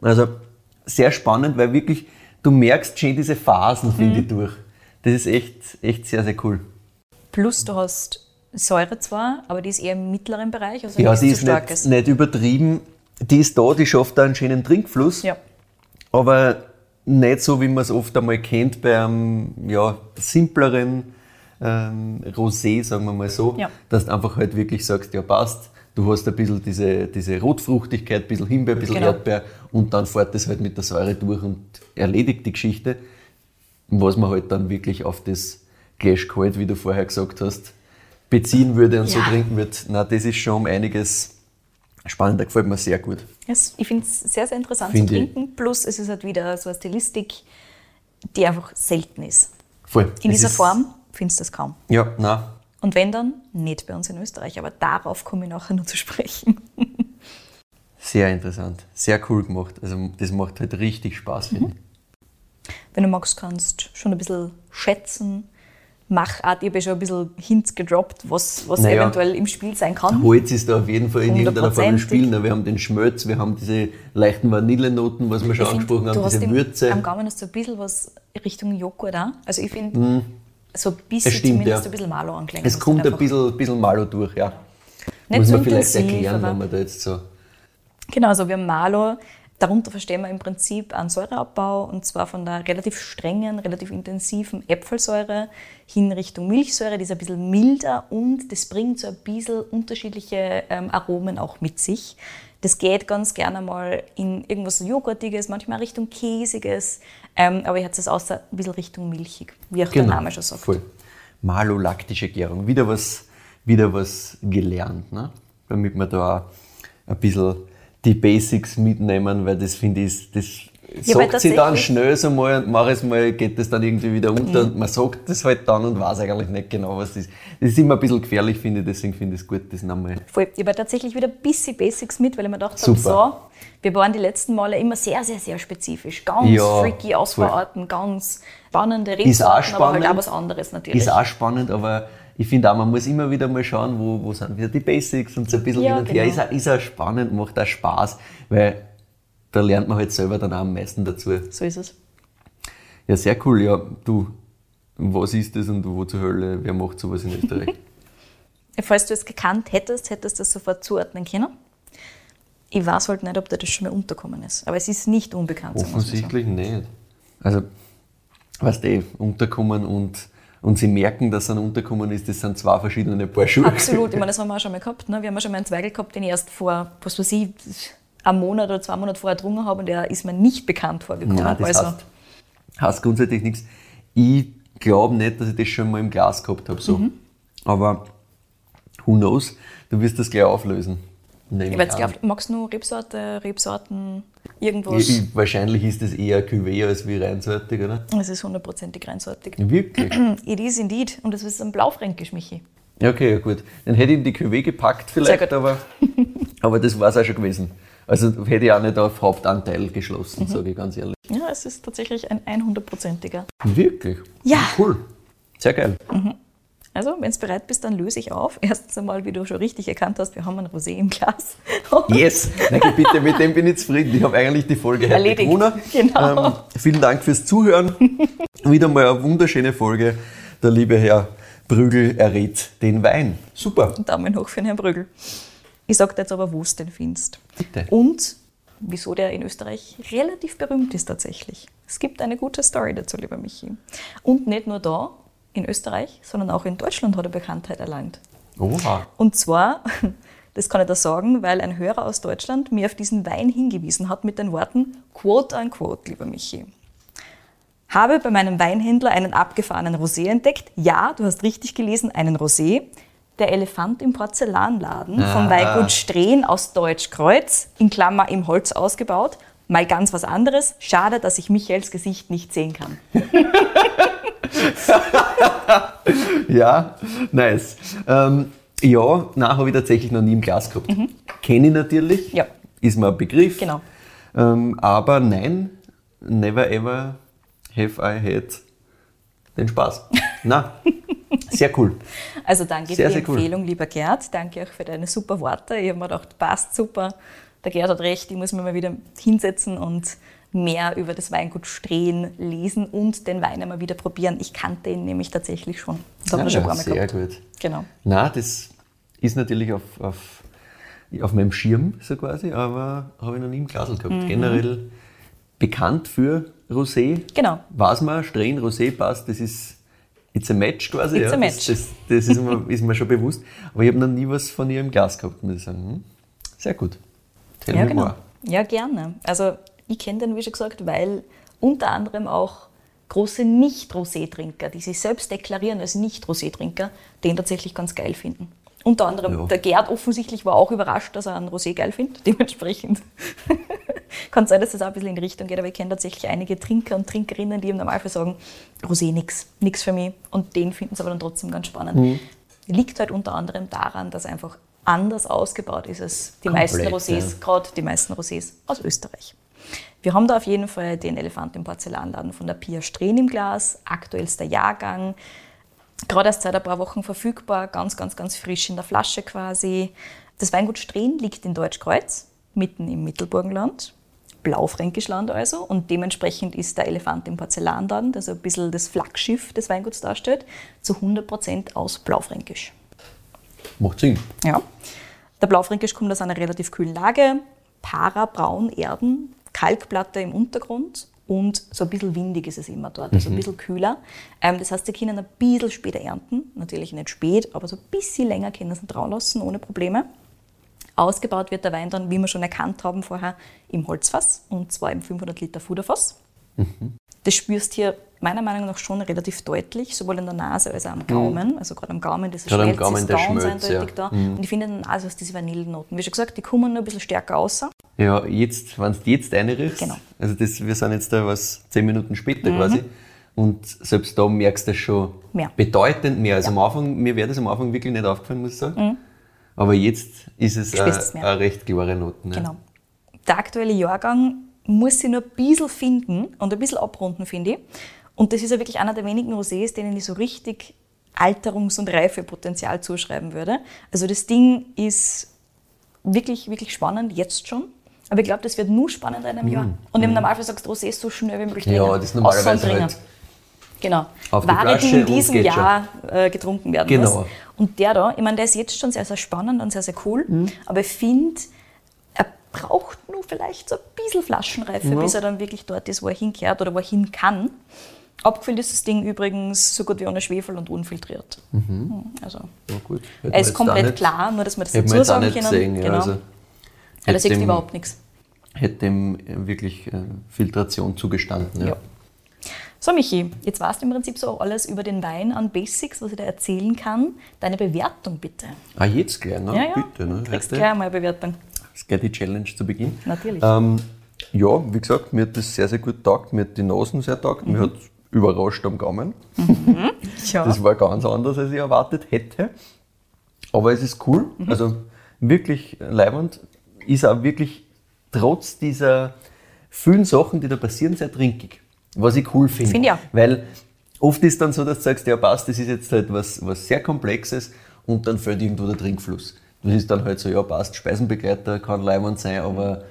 [0.02, 0.28] Also
[0.84, 2.06] sehr spannend, weil wirklich,
[2.42, 4.22] du merkst schon diese Phasen, finde Mhm.
[4.22, 4.52] ich, durch.
[5.02, 6.60] Das ist echt, echt sehr, sehr cool.
[7.30, 11.20] Plus du hast Säure zwar, aber die ist eher im mittleren Bereich, also Ja, nichts
[11.20, 12.80] die ist nicht, nicht übertrieben.
[13.20, 15.22] Die ist da, die schafft da einen schönen Trinkfluss.
[15.22, 15.36] Ja.
[16.12, 16.56] aber
[17.06, 21.12] nicht so, wie man es oft einmal kennt bei einem ja, simpleren
[21.60, 23.70] ähm, Rosé, sagen wir mal so, Ja.
[23.88, 28.22] dass du einfach halt wirklich sagst, ja passt, du hast ein bisschen diese, diese Rotfruchtigkeit,
[28.22, 29.06] ein bisschen Himbeer, ein bisschen Genau.
[29.08, 32.96] Erdbeer und dann fährt das halt mit der Säure durch und erledigt die Geschichte,
[33.88, 35.60] was man halt dann wirklich auf das
[35.98, 37.72] Gläsch kalt, wie du vorher gesagt hast,
[38.30, 39.26] beziehen würde und so Ja.
[39.26, 39.70] trinken würde.
[39.88, 41.36] Na, das ist schon um einiges
[42.06, 43.18] spannender, gefällt mir sehr gut.
[43.46, 45.32] Es- Ich finde es sehr, sehr interessant Finde zu ich.
[45.32, 45.54] trinken.
[45.54, 47.34] Plus es ist halt wieder so eine Stilistik,
[48.36, 49.50] die einfach selten ist.
[49.86, 50.10] Voll.
[50.22, 51.74] In Es dieser Form findest du das kaum.
[51.88, 54.58] Ja, na, Und wenn dann, nicht bei uns in Österreich.
[54.58, 56.60] Aber darauf komme ich nachher noch zu sprechen.
[57.98, 59.76] Sehr interessant, sehr cool gemacht.
[59.82, 62.74] Also das macht halt richtig Spaß, finde ich.
[62.92, 65.44] Wenn du magst, kannst schon ein bisschen schätzen.
[66.08, 69.00] Machart, ich habe ja schon ein bisschen Hints gedroppt, was, was Naja.
[69.00, 70.22] eventuell im Spiel sein kann.
[70.22, 71.98] Holz ist da auf jeden Fall in irgendeiner Form im.
[71.98, 72.26] Spiel.
[72.26, 75.80] Na, Wir haben den Schmelz, wir haben diese leichten Vanillenoten, was wir schon Ich find,
[75.80, 76.92] angesprochen haben, du hast diese Würze.
[76.92, 78.12] Am Gaumen hast du ein bisschen was
[78.44, 79.28] Richtung Joghurt auch.
[79.46, 80.22] Also ich finde,
[80.76, 81.88] so ein bisschen Es stimmt, zumindest ja.
[81.88, 82.66] ein bisschen Malo anklängen.
[82.66, 84.52] Es kommt ein bisschen, bisschen Malo durch, ja.
[85.28, 87.20] Nicht Muss so man vielleicht intensiv, erklären, aber- wenn man da jetzt so.
[88.10, 89.16] Genau, also wir haben Malo.
[89.58, 94.68] Darunter verstehen wir im Prinzip einen Säureabbau und zwar von der relativ strengen, relativ intensiven
[94.68, 95.48] Äpfelsäure
[95.86, 96.98] hin Richtung Milchsäure.
[96.98, 101.60] Die ist ein bisschen milder und das bringt so ein bisschen unterschiedliche ähm, Aromen auch
[101.60, 102.16] mit sich.
[102.64, 107.00] Das geht ganz gerne mal in irgendwas Joghurtiges, manchmal Richtung Käsiges,
[107.36, 110.42] ähm, aber jetzt ist es außer ein bisschen Richtung milchig, wie auch der Name schon
[110.42, 110.64] sagt.
[110.64, 110.90] Genau, Voll.
[111.42, 112.66] Malolaktische Gärung.
[112.66, 113.26] Wieder was,
[113.66, 115.30] wieder was gelernt, ne?
[115.68, 116.50] damit wir da
[117.06, 117.56] ein bisschen
[118.02, 120.46] die Basics mitnehmen, weil das finde ich, das
[121.02, 123.82] Ja, weil sagt sie dann schnell so mal und mach es mal, geht das dann
[123.82, 124.70] irgendwie wieder unter Mhm.
[124.72, 127.30] und man sagt das halt dann und weiß eigentlich nicht genau, was das ist.
[127.60, 130.16] Das ist immer ein bisschen gefährlich, finde ich, deswegen finde ich es gut, das nochmal.
[130.26, 130.48] Voll.
[130.54, 133.32] Ich habe tatsächlich wieder ein bisschen Basics mit, weil ich mir gedacht habe, so,
[133.82, 136.24] wir waren die letzten Male immer sehr, sehr, sehr spezifisch.
[136.24, 141.00] Ganz Ja, freaky Ausbauarten, ganz spannende Rebsorten, aber halt auch was anderes natürlich.
[141.02, 144.32] Ist auch spannend, aber ich finde auch, man muss immer wieder mal schauen, wo, wo
[144.32, 146.24] sind wieder die Basics und so ein bisschen Ja, hin und her.
[146.24, 146.34] genau.
[146.34, 148.82] Ist auch, ist auch spannend, macht auch Spaß, weil
[149.54, 151.30] da lernt man halt selber dann auch am meisten dazu.
[151.50, 151.94] so ist es.
[153.06, 153.62] Ja, sehr cool.
[153.62, 154.28] Ja, du,
[154.96, 157.74] was ist das und wo zur Hölle, wer macht sowas in Österreich?
[158.82, 161.48] Falls du es gekannt hättest, hättest du es sofort zuordnen können.
[162.70, 164.66] Ich weiß halt nicht, ob dir das schon mal unterkommen ist.
[164.66, 165.76] Aber es ist nicht unbekannt.
[165.76, 165.96] mal so.
[165.96, 166.82] Offensichtlich nicht.
[167.40, 167.62] Also,
[168.58, 170.28] weißt du, unterkommen und,
[170.62, 173.66] und sie merken, dass ein unterkommen ist, das sind zwei verschiedene Paar Schuhe.
[173.66, 175.08] Absolut, ich meine, das haben wir auch schon mal gehabt.
[175.08, 175.22] Ne?
[175.22, 177.50] Wir haben ja schon mal einen Zweigel gehabt, den ich erst vor, was weiß ich,
[178.24, 181.42] einem Monat oder zwei Monaten vorher getrunken habe und der ist mir nicht bekannt vorgekommen.
[181.42, 182.04] Nein, das also, heißt,
[182.80, 183.64] heißt grundsätzlich nichts.
[184.14, 184.46] Ich
[184.80, 186.80] glaube nicht, dass ich das schon mal im Glas gehabt habe.
[186.80, 186.98] So.
[186.98, 187.12] Mhm.
[187.64, 188.06] Aber
[189.06, 189.56] who knows?
[189.90, 190.98] Du wirst das gleich auflösen.
[191.50, 194.22] Ich glaub, magst du nur Rebsorte, Rebsorten,
[194.60, 195.02] irgendwas?
[195.02, 198.04] Ich- ich- Wahrscheinlich ist das eher Cuvée als wie reinsortig, oder?
[198.18, 199.54] Es ist hundertprozentig reinsortig.
[199.58, 200.12] Wirklich?
[200.46, 201.18] It is indeed.
[201.22, 202.62] Und das ist ein Blaufränkisch, Michi.
[203.00, 203.62] Okay, ja gut.
[203.84, 205.76] Dann hätte ich in die Cuvée gepackt vielleicht, aber,
[206.62, 207.70] aber das war es auch schon gewesen.
[208.06, 209.92] Also hätte ich auch nicht auf Hauptanteil Mhm.
[209.92, 211.14] geschlossen, sage ich ganz ehrlich.
[211.30, 213.46] Ja, es ist tatsächlich ein 100%iger.
[213.64, 214.18] Wirklich?
[214.42, 214.58] Ja.
[214.78, 214.96] Cool.
[215.58, 215.96] Sehr geil.
[216.96, 218.58] Also, wenn du bereit bist, dann löse ich auf.
[218.60, 221.56] Erstens einmal, wie du schon richtig erkannt hast, wir haben ein Rosé im Glas.
[222.08, 222.50] Yes!
[222.70, 224.14] Danke, bitte, mit dem bin ich zufrieden.
[224.14, 225.48] Ich habe eigentlich die Folge Erledigt.
[225.50, 225.72] gewonnen.
[225.92, 226.46] Genau.
[226.48, 227.94] Ähm, vielen Dank fürs Zuhören.
[228.64, 230.16] Wieder mal eine wunderschöne Folge.
[230.62, 231.28] Der liebe Herr
[231.66, 233.38] Brügel errät den Wein.
[233.54, 233.94] Super.
[234.06, 235.06] Daumen hoch für den Herrn Brügel.
[235.86, 237.38] Ich sage dir jetzt aber, wo du den findest.
[237.56, 237.86] Bitte.
[237.90, 238.36] Und
[238.80, 241.66] wieso der in Österreich relativ berühmt ist tatsächlich.
[241.86, 243.72] Es gibt eine gute Story dazu, lieber Michi.
[244.22, 245.10] Und nicht nur da
[245.52, 248.20] in Österreich, sondern auch in Deutschland hat er Bekanntheit erlangt.
[248.58, 249.06] Oha.
[249.16, 249.84] Und zwar,
[250.54, 254.08] das kann ich da sagen, weil ein Hörer aus Deutschland mir auf diesen Wein hingewiesen
[254.08, 256.66] hat mit den Worten quote unquote, lieber Michi.
[257.88, 260.72] Habe bei meinem Weinhändler einen abgefahrenen Rosé entdeckt.
[260.74, 262.82] Ja, du hast richtig gelesen, einen Rosé.
[263.38, 265.50] Der Elefant im Porzellanladen vom Ah.
[265.50, 269.38] Weingut Strehn aus Deutschkreuz, in Klammer im Holz ausgebaut.
[269.66, 270.74] Mal ganz was anderes.
[270.78, 272.98] Schade, dass ich Michaels Gesicht nicht sehen kann.
[276.48, 276.94] Ja,
[277.32, 277.76] nice.
[278.06, 280.88] Ähm, ja, nein, habe ich tatsächlich noch nie im Glas gehabt.
[281.42, 282.32] Kenne ich natürlich.
[282.32, 282.36] Mhm.
[282.38, 282.46] Ja.
[282.80, 283.58] ist mir ein Begriff.
[283.58, 283.80] Genau.
[284.36, 285.70] Ähm, aber nein,
[286.20, 287.16] never ever
[287.76, 288.60] have I had
[289.56, 290.06] den Spaß.
[290.44, 290.72] Na,
[291.58, 291.96] sehr cool.
[292.44, 293.36] Also danke Sehr, für die sehr cool.
[293.36, 294.32] Empfehlung, lieber Gerd.
[294.32, 295.76] Danke auch für deine super Worte.
[295.76, 297.14] Ich habe mir gedacht, passt super.
[297.64, 300.16] Der Gerd hat recht, ich muss mich mal wieder hinsetzen und
[300.52, 304.36] mehr über das Weingut Strehen lesen und den Wein einmal wieder probieren.
[304.40, 305.98] Ich kannte ihn nämlich tatsächlich schon.
[306.22, 307.12] Das haben wir schon ein paar Mal sehr gehabt.
[307.12, 307.42] gut.
[307.60, 307.84] Genau.
[308.04, 308.68] Na, das
[309.20, 310.44] ist natürlich auf, auf,
[311.20, 314.14] auf meinem Schirm so quasi, aber habe ich noch nie im Glasl gehabt.
[314.14, 314.28] Mhm.
[314.28, 314.90] Generell
[315.58, 317.22] bekannt für Rosé.
[317.34, 317.58] Genau.
[317.70, 319.78] Was man, Strähn, Rosé passt, das ist
[320.34, 321.16] it's a match quasi.
[321.16, 321.34] It's ja.
[321.34, 321.66] a match.
[321.66, 323.42] Das, das, das ist, mir, ist mir schon bewusst.
[323.72, 325.78] Aber ich habe noch nie was von ihr im Glas gehabt, muss ich sagen.
[325.78, 326.04] Hm?
[326.58, 326.98] Sehr gut.
[327.60, 328.02] Tell Ja, me genau.
[328.02, 328.14] more.
[328.42, 329.14] Ja, gerne.
[329.22, 329.56] Also
[329.88, 331.24] ich kenne den, wie schon gesagt, weil
[331.60, 332.68] unter anderem auch
[333.08, 336.90] große Nicht-Rosé-Trinker, die sich selbst deklarieren als Nicht-Rosé-Trinker,
[337.22, 338.48] den tatsächlich ganz geil finden.
[338.84, 339.46] Unter anderem Ja.
[339.46, 342.24] der Gerd offensichtlich war auch überrascht, dass er einen Rosé geil findet.
[342.26, 343.02] Dementsprechend
[344.30, 346.28] kann sein, dass das auch ein bisschen in die Richtung geht, aber ich kenne tatsächlich
[346.28, 348.36] einige Trinker und Trinkerinnen, die im Normalfall sagen,
[348.82, 350.12] Rosé nix, nix für mich.
[350.30, 351.96] Und den finden sie aber dann trotzdem ganz spannend.
[351.96, 352.20] Mhm.
[352.66, 357.30] Liegt halt unter anderem daran, dass einfach anders ausgebaut ist als die Komplett, meisten Rosés,
[357.30, 357.36] ja.
[357.40, 359.34] gerade die meisten Rosés aus Österreich.
[360.02, 363.26] Wir haben da auf jeden Fall den Elefant im Porzellanladen von der Pia Strehn im
[363.26, 365.14] Glas, aktuellster Jahrgang,
[366.08, 369.92] gerade erst seit ein paar Wochen verfügbar, ganz, ganz, ganz frisch in der Flasche quasi.
[370.38, 373.94] Das Weingut Strehn liegt in Deutschkreuz, mitten im Mittelburgenland,
[374.42, 379.68] Blaufränkischland also, und dementsprechend ist der Elefant im Porzellanladen, das ein bisschen das Flaggschiff des
[379.68, 380.44] Weinguts darstellt,
[380.82, 382.72] zu 100% aus Blaufränkisch.
[383.78, 384.18] Macht Sinn.
[384.44, 384.60] Ja.
[385.40, 387.40] Der Blaufränkisch kommt aus einer relativ kühlen Lage,
[387.82, 393.30] Para-braun Erden, Kalkplatte im Untergrund und so ein bisschen windig ist es immer dort, also
[393.30, 393.98] ein bisschen kühler.
[394.40, 397.82] Ähm, das heißt, sie können ein bisschen später ernten, natürlich nicht spät, aber so ein
[397.90, 400.04] bisschen länger können sie drauf lassen, ohne Probleme.
[400.96, 403.36] Ausgebaut wird der Wein dann, wie wir schon erkannt haben vorher,
[403.68, 406.20] im Holzfass und zwar im 500 Liter Fuderfass.
[407.24, 410.92] Das spürst hier meiner Meinung nach schon relativ deutlich, sowohl in der Nase als auch
[410.92, 411.58] am Gaumen.
[411.58, 413.94] Also gerade am Gaumen, dieses Gerade am Gaumen ist der Schmelz, eindeutig ja.
[413.94, 414.08] da.
[414.08, 415.96] Und ich finde in der Nase hast diese Vanillennoten.
[415.96, 417.64] Wie schon gesagt, die kommen nur ein bisschen stärker raus.
[417.96, 419.96] Ja, jetzt, wenn du jetzt einriechst, Genau.
[420.18, 422.82] also das, wir sind jetzt da was zehn Minuten später quasi,
[423.36, 425.50] und selbst da merkst du das schon Mehr.
[425.56, 426.36] bedeutend mehr.
[426.36, 428.96] Also am Anfang, mir wäre das am Anfang wirklich nicht aufgefallen, muss ich sagen.
[429.56, 430.78] Aber jetzt ist es
[431.14, 432.32] eine, recht klare Noten.
[432.32, 432.38] Ja.
[432.38, 432.56] Genau.
[433.26, 437.58] Der aktuelle Jahrgang muss sie nur ein bisschen finden und ein bisschen abrunden, finde ich.
[438.16, 440.74] Und das ist ja wirklich einer der wenigen Rosés, denen ich so richtig
[441.16, 443.58] Alterungs- und Reifepotenzial zuschreiben würde.
[443.92, 445.28] Also das Ding ist
[446.02, 447.64] wirklich, wirklich spannend, jetzt schon.
[448.10, 449.68] Aber ich glaube, das wird nur spannender in einem Jahr.
[449.92, 451.72] Und im Normalfall sagst du Rosé so schnell wie möglich Mhm.
[451.72, 452.96] Ja, das ist normalerweise halt
[453.80, 454.06] Genau.
[454.30, 455.56] auf die Ware, Flasche die in diesem geht schon.
[455.62, 457.18] Jahr äh, getrunken werden Genau.
[457.18, 457.26] muss.
[457.56, 459.94] Und der da, ich meine, der ist jetzt schon sehr, sehr spannend und sehr, sehr
[460.04, 460.24] cool.
[460.26, 460.48] Mhm.
[460.66, 461.40] Aber ich finde,
[462.14, 465.00] er braucht nur vielleicht so ein bisschen Flaschenreife, Ja.
[465.00, 467.50] bis er dann wirklich dort ist, wo er hinkehrt oder wo er hin kann.
[468.22, 471.38] Abgefüllt ist das Ding übrigens so gut wie ohne Schwefel und unfiltriert.
[471.50, 472.38] Hm, Also,
[472.70, 473.02] Ja, gut.
[473.22, 475.34] Hätten er ist komplett nicht- klar, nur dass wir das dazu sagen können.
[475.44, 475.76] gesehen.
[475.76, 475.94] Ja, genau.
[475.96, 476.10] also,
[477.06, 477.98] ja, da dem- überhaupt nichts.
[478.54, 481.60] Hätte dem äh, wirklich äh, Filtration zugestanden.
[481.60, 481.66] Ja.
[481.68, 481.76] Ja.
[482.78, 486.10] So, Michi, jetzt weißt du im Prinzip so alles über den Wein an Basics, was
[486.12, 487.14] ich da erzählen kann.
[487.40, 488.46] Deine Bewertung bitte.
[488.76, 489.56] Ah, jetzt gleich, ne?
[489.56, 489.74] Ja, ja.
[489.74, 490.18] Bitte, ne?
[490.22, 491.34] Du kriegst Heute- gleich einmal eine Bewertung.
[491.72, 492.98] Das ist gleich die Challenge zu Beginn.
[493.06, 493.42] Natürlich.
[493.42, 493.76] Ähm,
[494.32, 496.32] ja, wie gesagt, mir hat das sehr, sehr gut taugt.
[496.32, 497.46] Mir hat die Nasen sehr taugt.
[497.46, 497.72] Mir hat
[498.14, 499.12] überrascht am Gaumen.
[500.32, 500.44] Ja.
[500.44, 502.50] Das war ganz anders, als ich erwartet hätte.
[503.52, 504.26] Aber es ist cool.
[504.38, 504.48] Mhm.
[504.48, 504.76] Also
[505.20, 506.40] wirklich leibend.
[506.86, 507.66] Ist auch wirklich
[508.12, 509.14] trotz dieser
[509.68, 511.60] vielen Sachen, die da passieren, sehr trinkig.
[511.96, 512.94] Was ich cool finde.
[512.94, 512.98] Auch.
[513.12, 513.44] Weil
[513.98, 516.66] oft ist dann so, dass du sagst, ja passt, das ist jetzt halt was, was
[516.66, 517.52] sehr Komplexes
[517.86, 519.36] und dann fällt irgendwo der Trinkfluss.
[519.62, 522.84] Das ist dann halt so, ja passt, Speisenbegleiter kann leibend sein, aber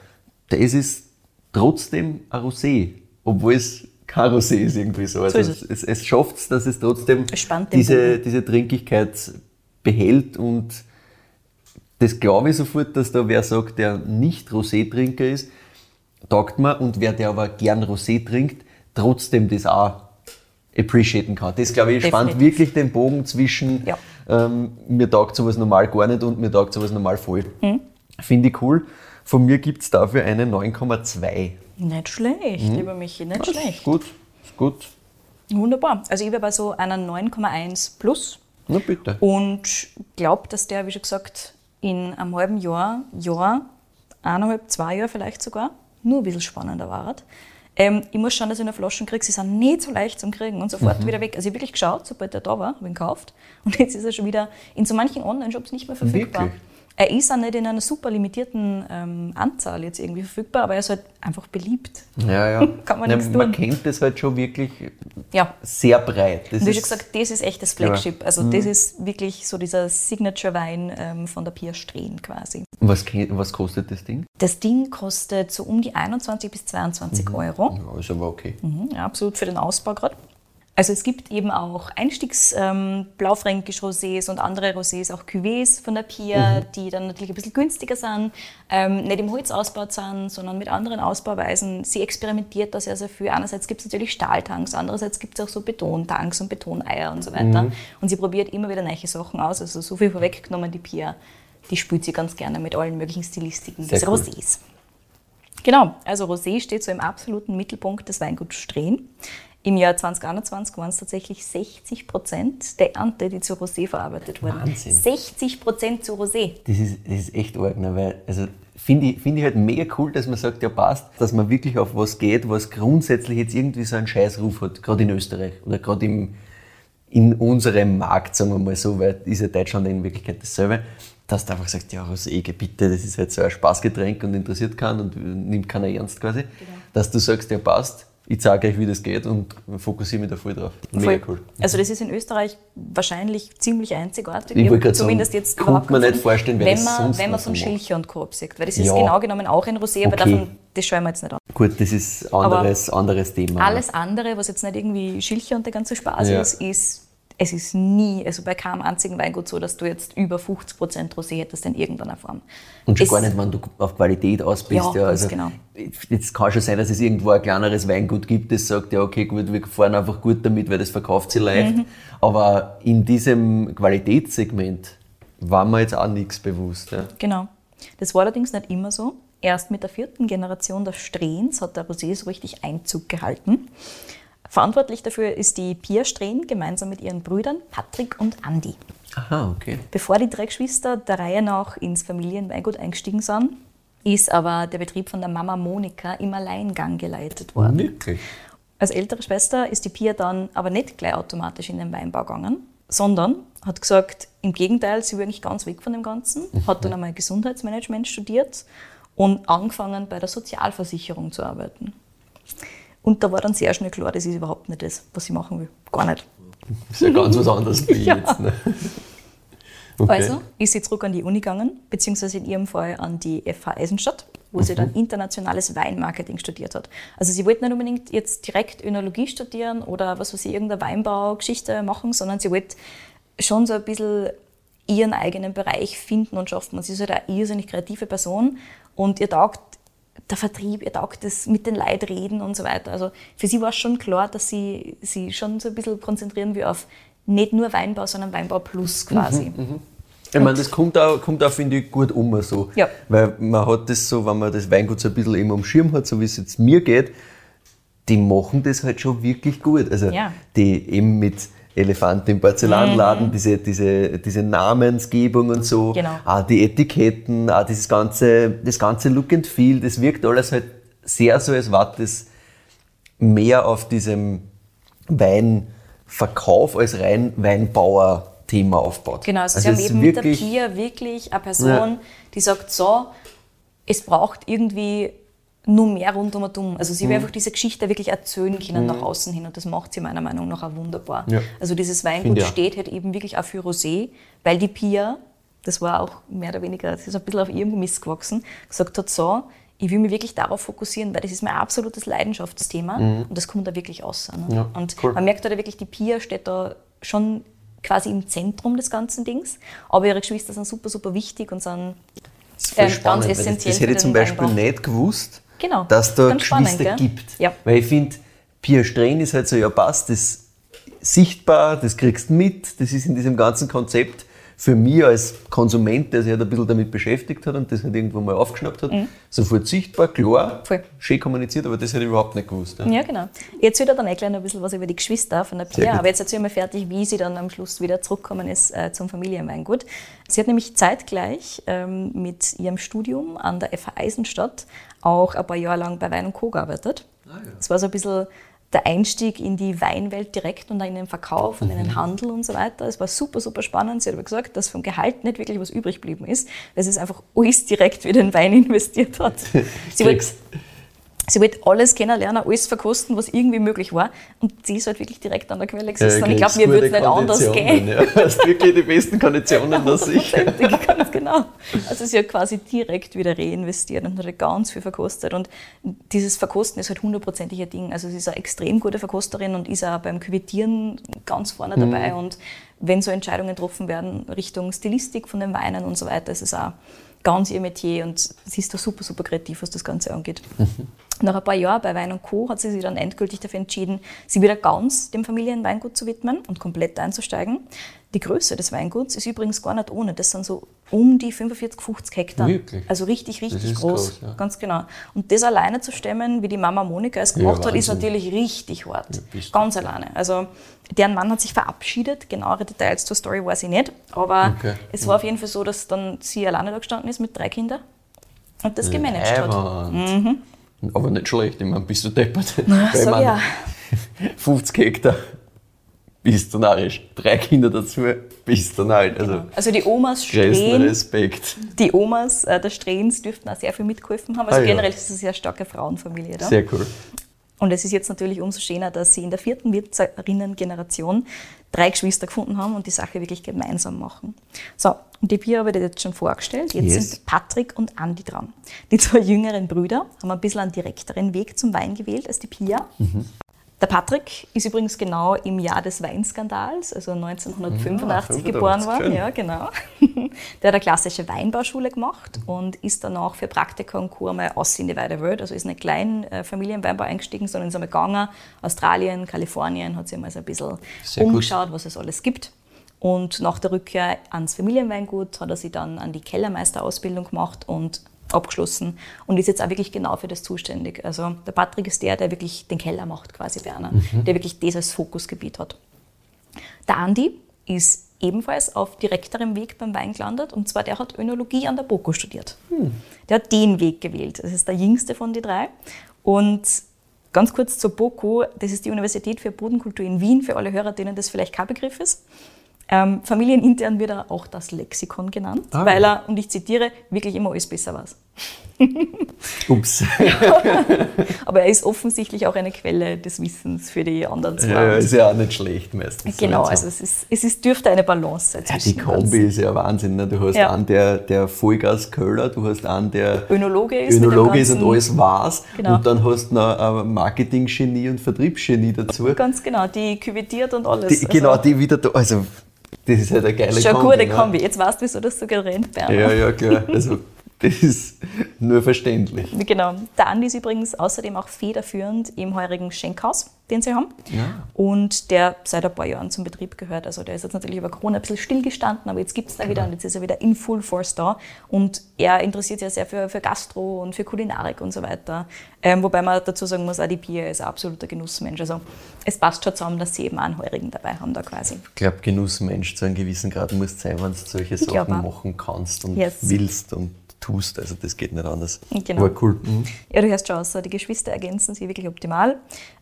[0.49, 1.05] das ist
[1.51, 5.23] trotzdem ein Rosé, obwohl es Rosé ist irgendwie so.
[5.23, 5.83] Also ist es, es.
[5.83, 7.25] es, schafft es, dass es trotzdem
[7.71, 9.31] diese, diese Trinkigkeit
[9.83, 10.73] behält und
[11.99, 15.49] das glaube ich sofort, dass da wer sagt, der nicht Rosé-Trinker ist,
[16.29, 20.03] taugt mir und wer der aber gern Rosé trinkt, trotzdem das auch
[20.77, 21.53] appreciaten kann.
[21.55, 23.97] Das glaube ich spannt wirklich den Bogen zwischen Ja.
[24.27, 27.45] ähm, mir taugt sowas normal gar nicht und mir taugt sowas normal voll.
[27.61, 27.79] Mhm.
[28.19, 28.85] Finde ich cool.
[29.23, 31.51] Von mir gibt es dafür eine 9,2.
[31.77, 33.83] Nicht schlecht, lieber Michi, nicht Das ist schlecht.
[33.83, 34.03] gut,
[34.43, 34.87] ist gut.
[35.51, 36.03] Wunderbar.
[36.09, 39.17] Also ich wäre bei so einer 9,1 plus Na bitte.
[39.19, 43.61] und glaube, dass der, wie schon gesagt, in einem halben Jahr, Jahr,
[44.21, 45.71] eineinhalb, zwei Jahre vielleicht sogar,
[46.03, 47.15] nur ein bisschen spannender war.
[47.75, 49.25] Ähm, ich muss schauen, dass ich eine Flaschen kriege.
[49.25, 51.35] Sie sind nicht so leicht zum Kriegen und sofort wieder weg.
[51.35, 53.33] Also ich habe wirklich geschaut, sobald der da war, habe ihn gekauft.
[53.65, 56.43] Und jetzt ist er schon wieder in so manchen Online-Shops nicht mehr verfügbar.
[56.43, 56.61] Wirklich?
[56.95, 60.79] Er ist auch nicht in einer super limitierten ähm, Anzahl jetzt irgendwie verfügbar, aber er
[60.79, 62.03] ist halt einfach beliebt.
[62.17, 62.67] Ja, ja.
[62.85, 63.63] Kann man ja, nichts Man tun.
[63.63, 64.71] kennt das halt schon wirklich
[65.31, 66.51] Ja, sehr breit.
[66.51, 68.23] Das und wie schon gesagt, das ist echt das Flagship.
[68.23, 72.63] Also das ist wirklich so dieser Signature-Wein ähm, von der Pia Strehn quasi.
[72.79, 74.25] was, was kostet das Ding?
[74.37, 77.75] Das Ding kostet so um die 21 bis 22 Euro.
[77.75, 78.55] Ja, ist aber okay.
[78.61, 80.15] Mhm, ja, absolut für den Ausbau gerade.
[80.75, 86.01] Also es gibt eben auch Einstiegs ähm, Rosés und andere Rosés, auch Cuvées von der
[86.01, 88.31] Pia, die dann natürlich ein bisschen günstiger sind,
[88.71, 91.83] ähm, nicht im Holz ausgebaut sind, sondern mit anderen Ausbauweisen.
[91.83, 93.29] Sie experimentiert da sehr, sehr viel.
[93.29, 97.31] Einerseits gibt es natürlich Stahltanks, andererseits gibt es auch so Betontanks und Betoneier und so
[97.33, 97.67] weiter.
[98.01, 99.61] Und sie probiert immer wieder neue Sachen aus.
[99.61, 101.15] Also so viel vorweggenommen, die Pia,
[101.69, 104.15] die spielt sie ganz gerne mit allen möglichen Stilistiken Sehr des cool.
[104.15, 104.57] Rosés.
[105.61, 109.07] Genau, also Rosé steht so im absoluten Mittelpunkt des Weinguts Strehn.
[109.65, 114.59] Im Jahr 2021 waren es tatsächlich 60 Prozent der Ernte, die zu Rosé verarbeitet wurden.
[114.59, 114.91] Wahnsinn.
[114.91, 116.55] 60 Prozent zu Rosé.
[116.65, 117.95] Das ist, das ist echt arg, ne?
[117.95, 121.31] weil, also finde ich, find ich halt mega cool, dass man sagt, ja passt, dass
[121.31, 125.11] man wirklich auf was geht, was grundsätzlich jetzt irgendwie so einen Scheißruf hat, gerade in
[125.11, 126.35] Österreich oder gerade im,
[127.09, 130.81] in unserem Markt, sagen wir mal so, weil ist ja Deutschland in Wirklichkeit dasselbe,
[131.25, 134.77] dass du einfach sagst, ja Rosé, bitte, das ist halt so ein Spaßgetränk und interessiert
[134.77, 136.43] keinen und nimmt keiner ernst quasi,
[136.91, 140.37] dass du sagst, ja passt, ich zeige euch, wie das geht und fokussiere mich da
[140.37, 140.71] voll drauf.
[140.91, 141.21] Mega Voll.
[141.27, 141.41] cool.
[141.61, 144.55] Also das ist in Österreich wahrscheinlich ziemlich einzigartig.
[144.55, 147.39] Ich wollte gerade sagen, zumindest jetzt überhaupt man nicht vorstellen, wenn das man, wenn man
[147.39, 147.55] von.
[147.55, 148.93] Schilcher und Korb sagt, weil das ist Ja.
[148.95, 150.31] genau genommen auch ein Rosé, aber Okay.
[150.31, 151.39] davon, das schauen wir jetzt nicht an.
[151.53, 153.61] Gut, das ist anderes, anderes Thema.
[153.65, 156.41] Alles andere, was jetzt nicht irgendwie Schilcher und der ganze Spaß Ja.
[156.41, 157.02] ist, ist,
[157.37, 161.37] es ist nie, also bei keinem einzigen Weingut so, dass du jetzt über 50% Rosé
[161.39, 162.41] hättest in irgendeiner Form.
[162.85, 164.83] Und schon Es- gar nicht, wenn du auf Qualität aus bist.
[164.93, 165.51] Ja, Ja, also genau.
[166.09, 169.25] Jetzt kann schon sein, dass es irgendwo ein kleineres Weingut gibt, das sagt, ja okay,
[169.25, 171.77] gut, wir fahren einfach gut damit, weil das verkauft sich leicht.
[171.77, 171.85] Mhm.
[172.21, 174.97] Aber in diesem Qualitätssegment
[175.39, 176.91] war mir jetzt auch nichts bewusst.
[176.91, 177.05] Ja.
[177.19, 177.47] Genau.
[177.99, 179.15] Das war allerdings nicht immer so.
[179.41, 183.67] Erst mit der vierten Generation der Strehns hat der Rosé so richtig Einzug gehalten.
[184.53, 188.75] Verantwortlich dafür ist die Pia Strehn gemeinsam mit ihren Brüdern Patrick und Andi.
[189.15, 189.79] Aha, okay.
[189.89, 193.53] Bevor die drei Geschwister der Reihe nach ins Familienweingut eingestiegen sind,
[194.03, 197.79] ist aber der Betrieb von der Mama Monika im Alleingang geleitet worden.
[197.79, 198.19] Wirklich?
[198.77, 202.57] Als ältere Schwester ist die Pia dann aber nicht gleich automatisch in den Weinbau gegangen,
[202.87, 206.93] sondern hat gesagt, im Gegenteil, sie will eigentlich ganz weg von dem Ganzen, hat dann
[206.93, 208.65] einmal Gesundheitsmanagement studiert
[209.15, 211.93] und angefangen bei der Sozialversicherung zu arbeiten.
[213.03, 215.59] Und da war dann sehr schnell klar, das ist überhaupt nicht das, was sie machen
[215.59, 215.69] will.
[215.91, 216.25] Gar nicht.
[216.91, 218.15] ist ja ganz was anderes wie Ja.
[218.17, 218.39] jetzt.
[218.39, 218.53] Ne?
[219.99, 220.11] Okay.
[220.11, 223.77] Also ist sie zurück an die Uni gegangen, beziehungsweise in ihrem Fall an die FH
[223.77, 226.89] Eisenstadt, wo sie dann internationales Weinmarketing studiert hat.
[227.17, 231.83] Also sie wollte nicht unbedingt jetzt direkt Önologie studieren oder was weiß ich, irgendeine Weinbaugeschichte
[231.83, 232.75] machen, sondern sie wollte
[233.39, 234.29] schon so ein bisschen
[234.87, 236.77] ihren eigenen Bereich finden und schaffen.
[236.77, 238.57] Und sie ist halt eine irrsinnig kreative Person
[238.95, 239.72] und ihr taugt
[240.29, 242.91] der Vertrieb, ihr taugt das mit den Leuten reden und so weiter.
[242.91, 246.55] Also für sie war es schon klar, dass sie sie schon so ein bisschen konzentrieren
[246.55, 246.87] will auf
[247.25, 249.51] nicht nur Weinbau, sondern Weinbau plus quasi.
[250.33, 252.71] Ich meine, das kommt auch, kommt auch finde ich, gut um so.
[252.75, 252.89] Ja.
[253.07, 255.91] Weil man hat das so, wenn man das Weingut so ein bisschen eben am Schirm
[255.93, 257.11] hat, so wie es jetzt mir geht,
[258.09, 259.91] die machen das halt schon wirklich gut.
[259.91, 260.33] Also Ja.
[260.55, 261.35] die eben mit
[261.75, 265.93] Elefanten im Porzellanladen, diese, diese, diese Namensgebung und so, Mhm.
[265.93, 266.19] Genau.
[266.25, 270.65] auch die Etiketten, auch dieses ganze, das ganze Look and Feel, das wirkt alles halt
[271.03, 272.27] sehr so, als war das
[273.17, 274.41] mehr auf diesem
[275.07, 279.25] Weinverkauf als rein Weinbauer-Thema aufbaut.
[279.25, 281.99] Genau, also, Also sie haben es ist eben mit der Pia wirklich eine Person, Ja.
[282.33, 283.07] die sagt, so,
[283.85, 285.11] es braucht irgendwie
[285.65, 286.77] nur mehr rundum und um.
[286.77, 287.09] Also sie Mhm.
[287.09, 290.21] will einfach diese Geschichte wirklich erzählen können nach außen hin und das macht sie meiner
[290.21, 291.25] Meinung nach auch wunderbar.
[291.29, 291.41] Ja.
[291.59, 292.47] Also dieses Weingut auch.
[292.47, 294.09] steht halt eben wirklich auch für Rosé,
[294.43, 295.17] weil die Pia,
[295.63, 298.97] das war auch mehr oder weniger, das ist ein bisschen auf ihrem Mist gewachsen, gesagt
[298.97, 299.43] hat, so,
[299.77, 303.65] ich will mich wirklich darauf fokussieren, weil das ist mein absolutes Leidenschaftsthema und das kommt
[303.67, 304.29] da wirklich aus.
[304.31, 304.45] Ne?
[304.49, 304.53] Mhm.
[304.55, 305.13] Ja, und cool.
[305.13, 307.43] man merkt da wirklich, die Pia steht da schon
[307.81, 311.95] quasi im Zentrum des ganzen Dings, aber ihre Geschwister sind super, super wichtig und sind
[312.55, 314.53] Das ist voll ähm, spannend, ganz weil das, essentiell das hätte ich zum Beispiel Weinbau.
[314.61, 317.07] nicht gewusst, Genau, dass da ganz spannend, Geschwister gell?
[317.07, 317.39] gibt.
[317.39, 317.53] Ja.
[317.63, 318.17] Weil ich finde,
[318.61, 320.43] Pia Stren ist halt so, ja passt, das
[321.01, 326.13] sichtbar, das kriegst du mit, das ist in diesem ganzen Konzept für mich als Konsument,
[326.13, 328.91] der sich halt ein bisschen damit beschäftigt hat und das halt irgendwo mal aufgeschnappt hat,
[329.29, 330.65] sofort sichtbar, klar, Mhm.
[330.65, 330.83] Voll.
[330.99, 332.79] schön kommuniziert, aber das hätte ich überhaupt nicht gewusst.
[332.79, 332.85] Ja.
[332.87, 333.27] Ja, genau.
[333.59, 335.93] Jetzt wieder dann eh gleich noch ein bisschen was über die Geschwister von der Pia,
[335.97, 339.09] aber jetzt erzähl mal fertig, wie sie dann am Schluss wieder zurückgekommen ist äh, zum
[339.09, 339.85] Familienweingut.
[340.29, 344.65] Sie hat nämlich zeitgleich ähm, mit ihrem Studium an der FH Eisenstadt
[345.05, 346.49] auch ein paar Jahre lang bei Wein und Co.
[346.49, 347.05] gearbeitet.
[347.27, 348.27] Ah, Das war so ein bisschen
[348.73, 352.31] der Einstieg in die Weinwelt direkt und dann in den Verkauf und in den Handel
[352.31, 352.87] und so weiter.
[352.87, 354.01] Es war super, super spannend.
[354.01, 356.89] Sie hat aber gesagt, dass vom Gehalt nicht wirklich was übrig geblieben ist, weil sie
[356.89, 359.35] es einfach alles direkt wieder in Wein investiert hat.
[359.93, 360.25] Sie wollte
[361.27, 364.11] Sie wollte alles kennenlernen, alles verkosten, was irgendwie möglich war.
[364.39, 366.19] Und sie ist halt wirklich direkt an der Quelle gesessen.
[366.19, 367.87] Ja, und ich glaube, mir würde es nicht anders gehen.
[367.87, 368.03] Ja.
[368.03, 370.33] Du hast wirklich die besten Konditionen als ich.
[370.87, 371.45] Ganz genau.
[371.89, 375.33] Also sie hat quasi direkt wieder reinvestiert und hat halt ganz viel verkostet.
[375.33, 375.49] Und
[376.11, 377.93] dieses Verkosten ist halt hundertprozentig ihr Ding.
[377.93, 382.11] Also sie ist eine extrem gute Verkosterin und ist auch beim Quittieren ganz vorne dabei.
[382.11, 382.17] Mhm.
[382.17, 382.37] Und
[382.81, 386.53] wenn so Entscheidungen getroffen werden Richtung Stilistik von den Weinen und so weiter, ist es
[386.53, 386.73] auch
[387.23, 390.41] ganz ihr Metier und sie ist da super, super kreativ, was das Ganze angeht.
[390.57, 390.87] Mhm.
[391.21, 392.49] Nach ein paar Jahren bei Wein Co.
[392.49, 396.59] hat sie sich dann endgültig dafür entschieden, sie wieder ganz dem Familienweingut zu widmen und
[396.59, 397.67] komplett einzusteigen.
[398.13, 400.13] Die Größe des Weinguts ist übrigens gar nicht ohne.
[400.13, 402.47] Das sind so um die 45, 50 Hektar.
[402.47, 402.87] Wirklich?
[402.87, 404.19] Also richtig, richtig groß.
[404.19, 404.33] groß ja.
[404.35, 404.83] Ganz genau.
[405.15, 408.31] Und das alleine zu stemmen, wie die Mama Monika es gemacht ja, hat, ist natürlich
[408.31, 409.21] richtig hart.
[409.33, 410.15] Ja, Ganz alleine.
[410.15, 410.45] Also
[410.95, 412.29] deren Mann hat sich verabschiedet.
[412.29, 413.91] Genauere Details zur Story weiß ich nicht.
[414.11, 414.75] Aber okay.
[414.91, 417.49] es war auf jeden Fall so, dass dann sie alleine da gestanden ist mit drei
[417.49, 417.79] Kindern
[418.61, 419.91] und das gemanagt hat.
[419.91, 420.43] Mhm.
[420.93, 422.53] Aber nicht schlecht, ich meine, bist du deppert.
[422.67, 423.39] Na, sag ja.
[424.37, 425.15] 50 Hektar
[426.23, 427.05] bist du narrisch.
[427.15, 428.01] Drei Kinder dazu,
[428.45, 429.19] bist du narrisch.
[429.19, 429.45] Also, genau.
[429.53, 431.57] also die Omas Strehn, Respekt.
[431.77, 434.47] Die Omas äh, der Strehens dürften auch sehr viel mitgeholfen haben.
[434.47, 434.95] Also ah, generell ja.
[434.95, 436.47] ist es eine sehr starke Frauenfamilie da.
[436.47, 436.87] Sehr cool.
[437.59, 441.27] Und es ist jetzt natürlich umso schöner, dass sie in der vierten Wirtserinnen-Generation
[441.73, 444.35] drei Geschwister gefunden haben und die Sache wirklich gemeinsam machen.
[444.77, 446.73] So, und die Pia habe ich dir jetzt schon vorgestellt.
[446.73, 447.11] Jetzt yes.
[447.11, 448.53] sind Patrick und Andi dran.
[448.91, 452.47] Die zwei jüngeren Brüder haben ein bisschen einen direkteren Weg zum Wein gewählt als die
[452.47, 452.87] Pia.
[452.99, 453.25] Mhm.
[453.83, 459.11] Der Patrick ist übrigens genau im Jahr des Weinskandals, also 1985 ja, geboren worden.
[459.11, 459.67] Ja, genau.
[459.99, 464.31] Der hat eine klassische Weinbauschule gemacht und ist danach für Praktika und Co.
[464.31, 465.41] mal aus in die weite Welt.
[465.41, 468.29] Also ist nicht klein äh, Familienweinbau eingestiegen, sondern ist einmal gegangen.
[468.61, 471.73] Australien, Kalifornien, hat sich mal so ein bisschen Sehr umgeschaut, gut.
[471.73, 472.53] was es alles gibt.
[473.01, 477.99] Und nach der Rückkehr ans Familienweingut hat er sich dann an die Kellermeisterausbildung gemacht und
[478.33, 481.03] abgeschlossen und ist jetzt auch wirklich genau für das zuständig.
[481.05, 484.25] Also der Patrick ist der, der wirklich den Keller macht, quasi Berner, mhm.
[484.25, 485.77] der wirklich das als Fokusgebiet hat.
[486.87, 491.67] Der Andi ist ebenfalls auf direkterem Weg beim Wein gelandet und zwar der hat Önologie
[491.67, 492.57] an der BOKU studiert.
[492.69, 492.91] Mhm.
[493.29, 494.41] Der hat den Weg gewählt.
[494.43, 495.69] Das ist der jüngste von den drei
[496.23, 496.67] und
[497.33, 500.91] Ganz kurz zur BOKU, das ist die Universität für Bodenkultur in Wien, für alle Hörer,
[500.91, 502.25] denen das vielleicht kein Begriff ist.
[502.87, 507.33] Ähm, familienintern wird er auch das Lexikon genannt, ah, weil er, und ich zitiere, wirklich
[507.33, 508.15] immer alles besser weiß.
[509.69, 510.03] Ups.
[511.45, 514.69] Aber er ist offensichtlich auch eine Quelle des Wissens für die anderen zwei.
[514.69, 516.37] Ja, ist ja auch nicht schlecht meistens.
[516.37, 518.63] Genau, also es, ist, es ist, dürfte eine Balance sein.
[518.67, 520.15] Ja, die Kombi ist ja Wahnsinn.
[520.15, 520.27] Ne?
[520.27, 520.71] Du hast ja.
[520.71, 525.63] einen, der, der Vollgas-Köller, du hast einen, der Önologe ist, Önologe ist und alles weiß.
[525.77, 525.95] Genau.
[525.95, 529.25] Und dann hast du noch ein Marketing-Genie und Vertriebsgenie dazu.
[529.35, 531.19] Ganz genau, die küvitiert und alles.
[531.19, 532.09] Die, genau, also, die wieder da.
[532.09, 532.45] Also,
[533.05, 533.99] das ist halt eine geile Schon Kombi.
[533.99, 534.27] Schon gute ne?
[534.29, 534.61] Kombi.
[534.61, 536.13] Jetzt weißt du, wieso das so gerannt, Berner.
[536.13, 536.83] Ja, ja, klar.
[536.87, 537.19] Also,
[537.63, 538.17] das ist
[538.59, 539.49] nur verständlich.
[539.65, 539.95] Genau.
[540.17, 544.07] Der Andi ist übrigens außerdem auch federführend im heurigen Schenkhaus, den sie haben.
[544.29, 544.67] Ja.
[544.73, 547.07] Und der seit ein paar Jahren zum Betrieb gehört.
[547.07, 549.63] Also der ist jetzt natürlich über Corona ein bisschen stillgestanden, aber jetzt gibt es da
[549.63, 549.71] genau.
[549.71, 551.37] wieder und jetzt ist er wieder in Full Force da.
[551.69, 555.47] Und er interessiert sich ja sehr für, für Gastro und für Kulinarik und so weiter.
[555.81, 558.59] Ähm, wobei man dazu sagen muss, auch die Pia ist ein absoluter Genussmensch.
[558.59, 558.81] Also
[559.23, 561.75] es passt schon zusammen, dass sie eben einen Heurigen dabei haben da quasi.
[561.75, 566.03] Ich glaube, Genussmensch zu einem gewissen Grad muss sein, wenn du solche Sachen machen kannst
[566.03, 566.35] und yes.
[566.41, 567.77] willst und tust.
[567.79, 568.79] Also das geht nicht anders.
[568.89, 569.21] Genau.
[569.21, 569.59] War cool.
[569.61, 569.83] Mhm.
[570.11, 572.57] Ja, du hörst schon aus, die Geschwister ergänzen sich wirklich optimal.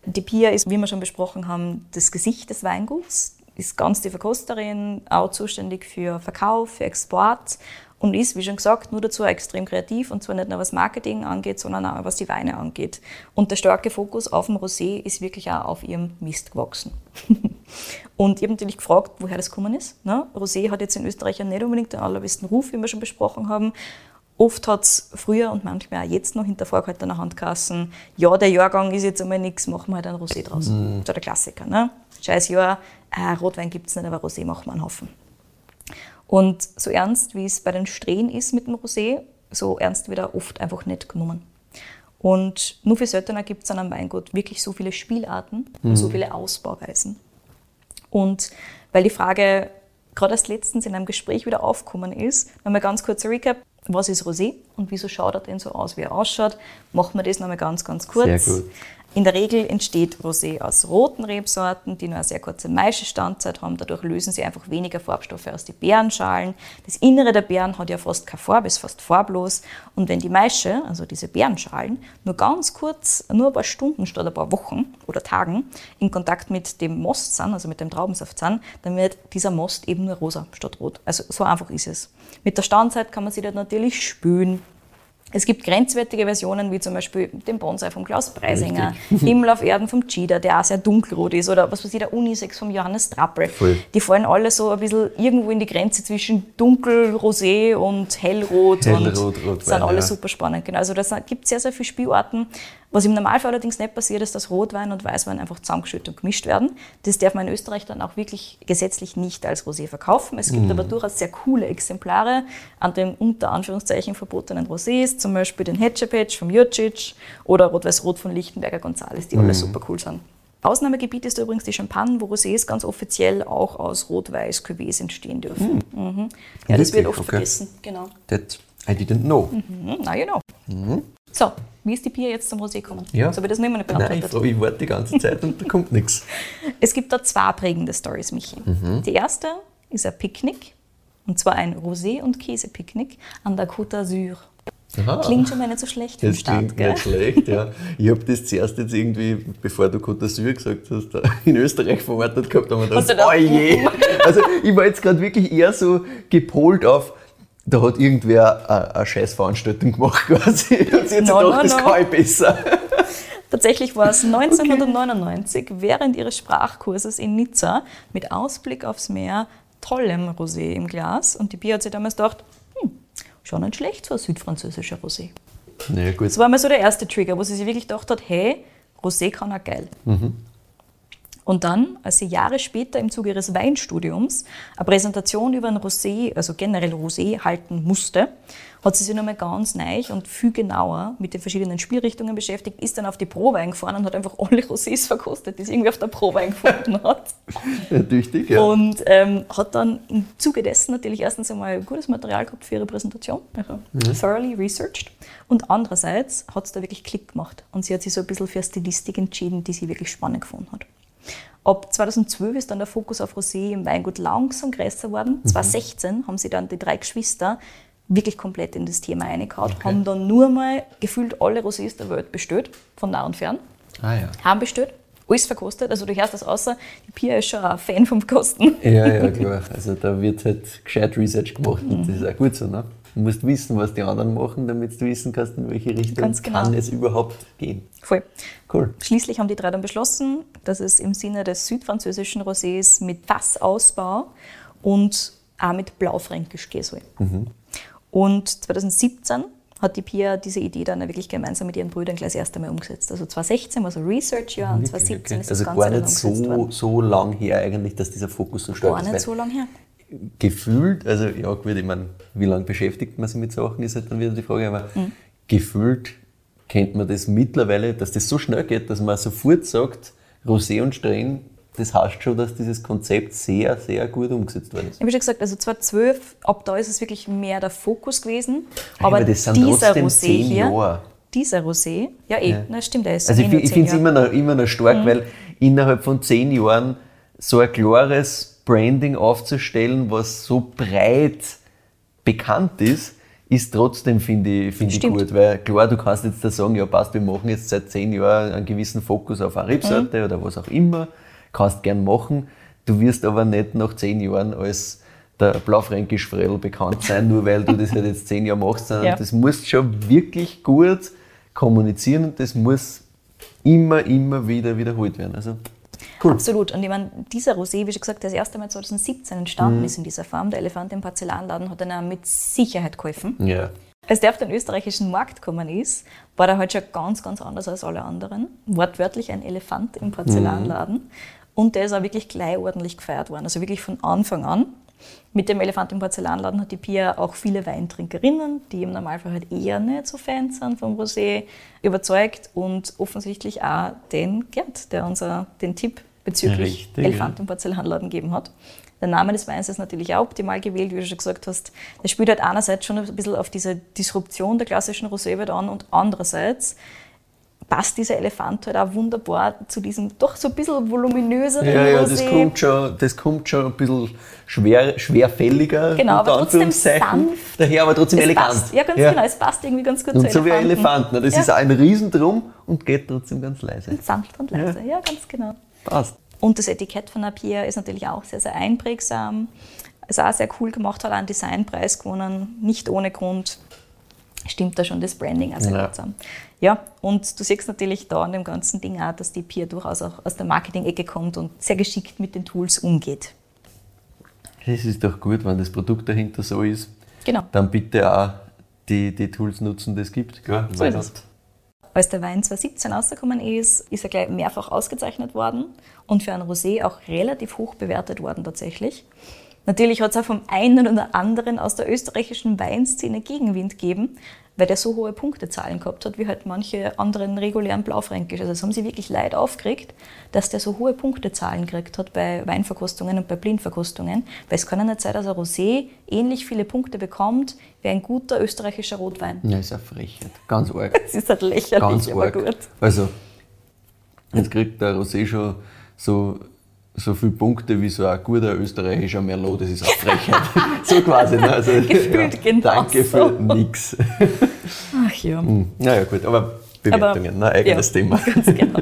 [0.06, 4.10] Die Pia ist, wie wir schon besprochen haben, das Gesicht des Weinguts, ist ganz die
[4.10, 7.60] Verkosterin, auch zuständig für Verkauf, für Export
[7.99, 11.23] und ist, wie schon gesagt, nur dazu extrem kreativ und zwar nicht nur was Marketing
[11.23, 12.99] angeht, sondern auch was die Weine angeht.
[13.36, 16.93] Und der starke Fokus auf dem Rosé ist wirklich auch auf ihrem Mist gewachsen.
[18.17, 20.04] und ich habe natürlich gefragt, woher das gekommen ist.
[20.04, 20.25] Ne?
[20.34, 23.49] Rosé hat jetzt in Österreich ja nicht unbedingt den allerbesten Ruf, wie wir schon besprochen
[23.49, 23.71] haben.
[24.41, 28.49] Oft hat es früher und manchmal auch jetzt noch hinter vorgehaltener Hand geheißen, ja, der
[28.49, 30.65] Jahrgang ist jetzt einmal nichts, machen wir halt ein Rosé draus.
[30.65, 31.04] Mhm.
[31.06, 31.67] So der Klassiker.
[31.67, 31.91] Ne?
[32.19, 32.80] Scheiß Jahr,
[33.12, 35.10] äh, Rotwein gibt es nicht, aber Rosé machen wir einen Haufen.
[36.25, 40.17] Und so ernst, wie es bei den Strähen ist mit dem Rosé, so ernst wird
[40.17, 41.43] er oft einfach nicht genommen.
[42.17, 45.91] Und nur für seltener gibt es an einem Weingut wirklich so viele Spielarten mhm.
[45.91, 47.15] und so viele Ausbauweisen.
[48.10, 48.49] Und
[48.91, 49.69] weil die Frage
[50.15, 53.58] gerade erst letztens in einem Gespräch wieder aufgekommen ist, nochmal ganz kurzer Recap
[53.93, 56.58] was ist Rosé und wieso schaut er denn so aus, wie er ausschaut.
[56.93, 58.45] Machen wir das nochmal ganz, ganz kurz.
[58.45, 58.71] Sehr gut.
[59.13, 63.76] In der Regel entsteht Rosé aus roten Rebsorten, die nur eine sehr kurze Maischestandzeit haben.
[63.76, 66.54] Dadurch lösen sie einfach weniger Farbstoffe aus den Beerenschalen.
[66.86, 69.63] Das Innere der Beeren hat ja fast keine Farbe, ist fast farblos.
[69.95, 74.26] Und wenn die Maische, also diese Beerenschalen, nur ganz kurz, nur ein paar Stunden statt
[74.26, 75.65] ein paar Wochen oder Tagen
[76.00, 79.89] in Kontakt mit dem Most sind, also mit dem Traubensaft sind, dann wird dieser Most
[79.89, 81.02] eben nur rosa statt rot.
[81.04, 82.10] Also so einfach ist es.
[82.45, 84.62] Mit der Standzeit kann man sich das natürlich spülen.
[85.34, 89.88] Es gibt grenzwertige Versionen, wie zum Beispiel den Bonsai von Klaus Preisinger, Himmel auf Erden
[89.88, 93.10] vom Cheetah, der auch sehr dunkelrot ist, oder was weiß ich, der Unisex vom Johannes
[93.10, 93.48] Trappel.
[93.48, 93.78] Voll.
[93.94, 98.86] Die fallen alle so ein bisschen irgendwo in die Grenze zwischen dunkel, rosé und hellrot.
[98.86, 100.02] Hellrot, und Rotwein, sind alle ja.
[100.02, 100.65] super spannend.
[100.65, 100.78] Genau.
[100.80, 102.48] Also das gibt sehr, sehr viele Spielarten.
[102.93, 106.45] Was im Normalfall allerdings nicht passiert, ist, dass Rotwein und Weißwein einfach zusammengeschüttet und gemischt
[106.45, 106.71] werden.
[107.04, 110.38] Das darf man in Österreich dann auch wirklich gesetzlich nicht als Rosé verkaufen.
[110.38, 112.43] Es gibt aber durchaus sehr coole Exemplare
[112.82, 118.36] an den unter Anführungszeichen verbotenen Rosés, zum Beispiel den Hetschepetsch vom Jurcic oder Rot-Weiß-Rot von
[118.36, 120.19] Lichtenberger Gonzales, die alle super cool sind.
[120.62, 125.82] Ausnahmegebiet ist übrigens die Champagne, wo Rosés ganz offiziell auch aus Rot-Weiß-Cuvées entstehen dürfen.
[125.93, 126.30] Mhm.
[126.67, 127.30] Ja, das wird oft Okay.
[127.30, 127.69] vergessen.
[127.82, 128.10] Genau.
[128.27, 129.49] That I didn't know.
[129.51, 131.01] Mhm, now you know.
[131.32, 131.52] So,
[131.84, 133.06] wie ist die Pia jetzt zum Rosé gekommen?
[133.12, 133.32] Ja.
[133.32, 134.52] So habe ich das noch immer nicht Nein, ich, beantwortet.
[134.52, 136.24] ich warte die ganze Zeit und da kommt nichts.
[136.80, 138.58] Es gibt da zwei prägende Stories, Michi.
[138.63, 139.02] Mhm.
[139.04, 139.48] Die erste
[139.89, 140.74] ist ein Picknick,
[141.28, 144.38] und zwar ein Rosé- und Käsepicknick an der Côte d'Azur.
[144.98, 145.22] Aha.
[145.26, 146.89] Klingt schon mal nicht so schlecht Das Start, klingt gell?
[146.91, 147.72] nicht schlecht, ja.
[147.98, 151.08] Ich habe das zuerst jetzt irgendwie, bevor du Côte d'Azur gesagt hast,
[151.46, 153.88] in Österreich verortet gehabt, haben wir gedacht, oh je.
[154.26, 157.13] Also ich war jetzt gerade wirklich eher so gepolt auf,
[157.65, 160.76] da hat irgendwer eine, eine Scheißveranstaltung gemacht quasi.
[160.78, 161.78] Und sie hat No, gedacht, no, das no.
[161.84, 162.58] kann ich besser.
[163.50, 169.47] Tatsächlich war es 1999 während ihres Sprachkurses in Nizza mit Ausblick aufs Meer
[169.82, 171.36] tollem Rosé im Glas.
[171.36, 172.43] Und die Pia hat sich damals gedacht,
[172.80, 172.91] hm,
[173.43, 175.30] schon nicht schlecht, so ein südfranzösischer Rosé.
[175.89, 176.28] Na gut.
[176.28, 178.63] Das war mal so der erste Trigger, wo sie sich wirklich gedacht hat, hey,
[179.04, 179.88] Rosé kann auch geil.
[181.43, 184.45] Und dann, als sie Jahre später im Zuge ihres Weinstudiums
[184.77, 188.30] eine Präsentation über ein Rosé, also generell Rosé, halten musste,
[188.84, 192.97] hat sie sich nochmal ganz neu und viel genauer mit den verschiedenen Spielrichtungen beschäftigt, ist
[192.97, 195.97] dann auf die Prowein gefahren und hat einfach alle Rosés verkostet, die sie irgendwie auf
[195.97, 197.36] der Prowein gefunden hat.
[197.89, 198.62] Ja, tüchtig, ja.
[198.62, 202.86] Und ähm, hat dann im Zuge dessen natürlich erstens einmal gutes Material gehabt für ihre
[202.86, 205.12] Präsentation, also thoroughly researched.
[205.47, 207.63] Und andererseits hat es da wirklich Klick gemacht.
[207.71, 210.41] Und sie hat sich so ein bisschen für eine Stilistik entschieden, die sie wirklich spannend
[210.41, 210.86] gefunden hat.
[211.63, 215.41] Ab 2012 ist dann der Fokus auf Rosé im Weingut langsam größer geworden.
[215.45, 217.60] 2016 haben sie dann die drei Geschwister
[218.08, 222.32] wirklich komplett in das Thema reingehauen, haben dann nur mal gefühlt alle Rosés der Welt
[222.32, 223.60] bestellt, von nah und fern
[224.02, 224.30] Ah ja.
[224.43, 224.93] haben bestellt,
[225.30, 225.91] alles verkostet.
[225.91, 228.76] Also du hörst das außer, die Pia ist schon ein Fan vom Kosten.
[228.82, 229.62] Ja, ja, klar.
[229.74, 232.65] Also da wird halt gescheit Research gemacht und das ist auch gut so.
[232.67, 232.84] Ne?
[233.13, 236.63] Du musst wissen, was die anderen machen, damit du wissen kannst, in welche Richtung genau.
[236.63, 237.88] kann es überhaupt gehen.
[238.02, 238.24] Voll.
[238.74, 238.93] Cool.
[239.02, 244.28] Schließlich haben die drei dann beschlossen, dass es im Sinne des südfranzösischen Rosés mit Fassausbau
[244.82, 247.02] und auch mit Blaufränkisch gehen soll.
[248.12, 249.43] Und 2017
[249.82, 252.69] hat die Pia diese Idee dann wirklich gemeinsam mit ihren Brüdern gleich das erste Mal
[252.69, 253.12] umgesetzt.
[253.12, 256.45] Also 2016 war so Research-Jahr und 2017 ist das Also Ganze gar dann nicht so,
[256.45, 256.71] worden.
[256.71, 259.06] so lang her eigentlich, dass dieser Fokus so stark Gar ist.
[259.06, 259.67] nicht weil so lange her.
[260.39, 264.12] Gefühlt, also ja gut, ich meine, wie lange beschäftigt man sich mit Sachen, ist halt
[264.12, 265.12] dann wieder die Frage, aber Mhm.
[265.47, 266.12] gefühlt
[266.67, 270.13] kennt man das mittlerweile, dass das so schnell geht, dass man sofort sagt,
[270.45, 271.41] Rosé und Strähnen,
[271.78, 274.95] das heißt schon, dass dieses Konzept sehr, sehr gut umgesetzt worden ist.
[274.95, 278.63] Ich habe schon gesagt, also 2012, ab da ist es wirklich mehr der Fokus gewesen.
[279.00, 281.02] Ja, Aber aber das sind dieser Rosé hier, Jahre.
[281.34, 284.12] dieser Rosé, ja eh, na, stimmt, der ist Also eh ich, ich finde es immer
[284.12, 285.06] noch, immer noch stark, Mhm.
[285.08, 285.24] weil
[285.60, 286.97] innerhalb von zehn Jahren
[287.38, 291.43] so ein klares Branding aufzustellen, was so breit
[292.24, 293.15] bekannt ist,
[293.50, 295.34] ist trotzdem, finde ich, finde ich gut.
[295.34, 298.54] Weil klar, du kannst jetzt da sagen, ja passt, wir machen jetzt seit zehn Jahren
[298.54, 300.26] einen gewissen Fokus auf eine Rebsorte Mhm.
[300.26, 301.08] oder was auch immer,
[301.52, 302.47] kannst gern machen.
[302.86, 305.02] Du wirst aber nicht nach zehn Jahren als
[305.39, 309.08] der blaufränkisch Fredel bekannt sein, nur weil du das halt jetzt zehn Jahre machst, sondern
[309.08, 309.15] Ja.
[309.15, 311.12] das musst schon wirklich gut
[311.54, 313.02] kommunizieren und das muss
[313.63, 315.36] immer, immer wieder wiederholt werden.
[315.36, 315.58] Also,
[316.23, 316.33] cool.
[316.33, 316.71] Absolut.
[316.71, 319.97] Und ich meine, dieser Rosé, wie schon gesagt, der das erste Mal 2017 entstanden ist
[319.97, 320.49] in dieser Form.
[320.49, 323.35] Der Elefant im Porzellanladen hat auch mit Sicherheit geholfen.
[323.39, 323.69] Ja.
[324.07, 327.67] Als der auf den österreichischen Markt gekommen ist, war der halt schon ganz, ganz anders
[327.67, 328.47] als alle anderen.
[328.65, 331.09] Wortwörtlich ein Elefant im Porzellanladen.
[331.53, 333.43] Und der ist auch wirklich gleich ordentlich gefeiert worden.
[333.43, 334.67] Also wirklich von Anfang an.
[335.33, 339.51] Mit dem Elefant im Porzellanladen hat die Pia auch viele Weintrinkerinnen, die im Normalfall halt
[339.51, 341.43] eher nicht so Fans sind vom Rosé,
[341.81, 345.23] überzeugt und offensichtlich auch den Gerd, der uns
[345.62, 348.52] den Tipp bezüglich Richtig, Elefant im Porzellanladen gegeben hat.
[348.99, 351.71] Der Name des Weins ist natürlich auch optimal gewählt, wie du schon gesagt hast.
[352.04, 355.85] Der spielt halt einerseits schon ein bisschen auf diese Disruption der klassischen Roséwelt an und
[355.89, 356.75] andererseits
[357.72, 362.02] passt dieser Elefant halt auch wunderbar zu diesem doch so ein bisschen voluminöseren Ja, ja,
[362.04, 364.12] das kommt, schon, das kommt schon ein bisschen
[364.46, 367.00] schwer, schwerfälliger, Genau, aber trotzdem sanft.
[367.58, 368.48] daher aber trotzdem Es elegant.
[368.48, 368.74] Passt.
[368.74, 370.65] Ja, ganz genau, es passt irgendwie ganz gut Und zu so wie ein.
[370.65, 371.22] Elefant, ne?
[371.22, 371.40] das Ja.
[371.40, 373.98] ist auch ein Riesendrum und geht trotzdem ganz leise.
[374.02, 375.56] Sanft und leise, ja, ganz genau.
[375.86, 376.17] Passt.
[376.42, 379.48] Und das Etikett von Napier ist natürlich auch sehr, sehr einprägsam.
[380.10, 383.60] Ist auch sehr cool gemacht, hat einen Designpreis gewonnen, nicht ohne Grund.
[384.46, 385.86] Stimmt da schon das Branding auch sehr Ja.
[385.86, 386.15] gut zusammen.
[386.62, 390.03] Ja, und du siehst natürlich da an dem ganzen Ding auch, dass die Pia durchaus
[390.03, 393.33] auch aus der Marketing-Ecke kommt und sehr geschickt mit den Tools umgeht.
[394.63, 396.91] Das ist doch gut, wenn das Produkt dahinter so ist.
[397.25, 397.41] Genau.
[397.51, 398.29] Dann bitte auch
[398.87, 400.45] die, die Tools nutzen, die es gibt.
[400.45, 400.67] Gell?
[400.71, 401.13] So ist es.
[401.95, 405.65] Als der Wein 2017 rausgekommen ist, ist er gleich mehrfach ausgezeichnet worden
[406.05, 409.03] und für einen Rosé auch relativ hoch bewertet worden tatsächlich.
[409.65, 414.17] Natürlich hat es auch vom einen oder anderen aus der österreichischen Weinszene Gegenwind gegeben,
[414.57, 418.41] weil der so hohe Punktezahlen gehabt hat, wie halt manche anderen regulären Blaufränkisch.
[418.41, 419.93] Also es haben sie wirklich leid aufgeregt,
[420.31, 424.79] dass der so hohe Punktezahlen gekriegt hat bei Weinverkostungen und bei Blindverkostungen, weil es kann
[424.79, 429.39] ja nicht sein, dass ein Rosé ähnlich viele Punkte bekommt wie ein guter österreichischer Rotwein.
[429.43, 430.31] Ja, ist eine Frechheit.
[430.47, 430.93] Ganz arg.
[431.03, 432.33] Das ist halt lächerlich, Ganz aber arg.
[432.33, 432.57] gut.
[432.79, 433.09] Also,
[434.33, 435.55] jetzt kriegt der Rosé schon
[435.97, 436.39] so,
[436.94, 439.62] so viele Punkte wie so ein guter österreichischer Merlot.
[439.62, 440.42] Das ist eine Frechheit.
[440.83, 441.37] so quasi.
[441.37, 441.52] Ne?
[441.52, 443.29] Also, Gefühlt genau Danke so.
[443.29, 443.96] für nix.
[445.06, 445.44] Ach ja.
[445.77, 447.52] Naja, gut, aber Bewertungen, ne?
[447.52, 448.17] eigenes ja, Thema.
[448.25, 448.81] Ganz genau.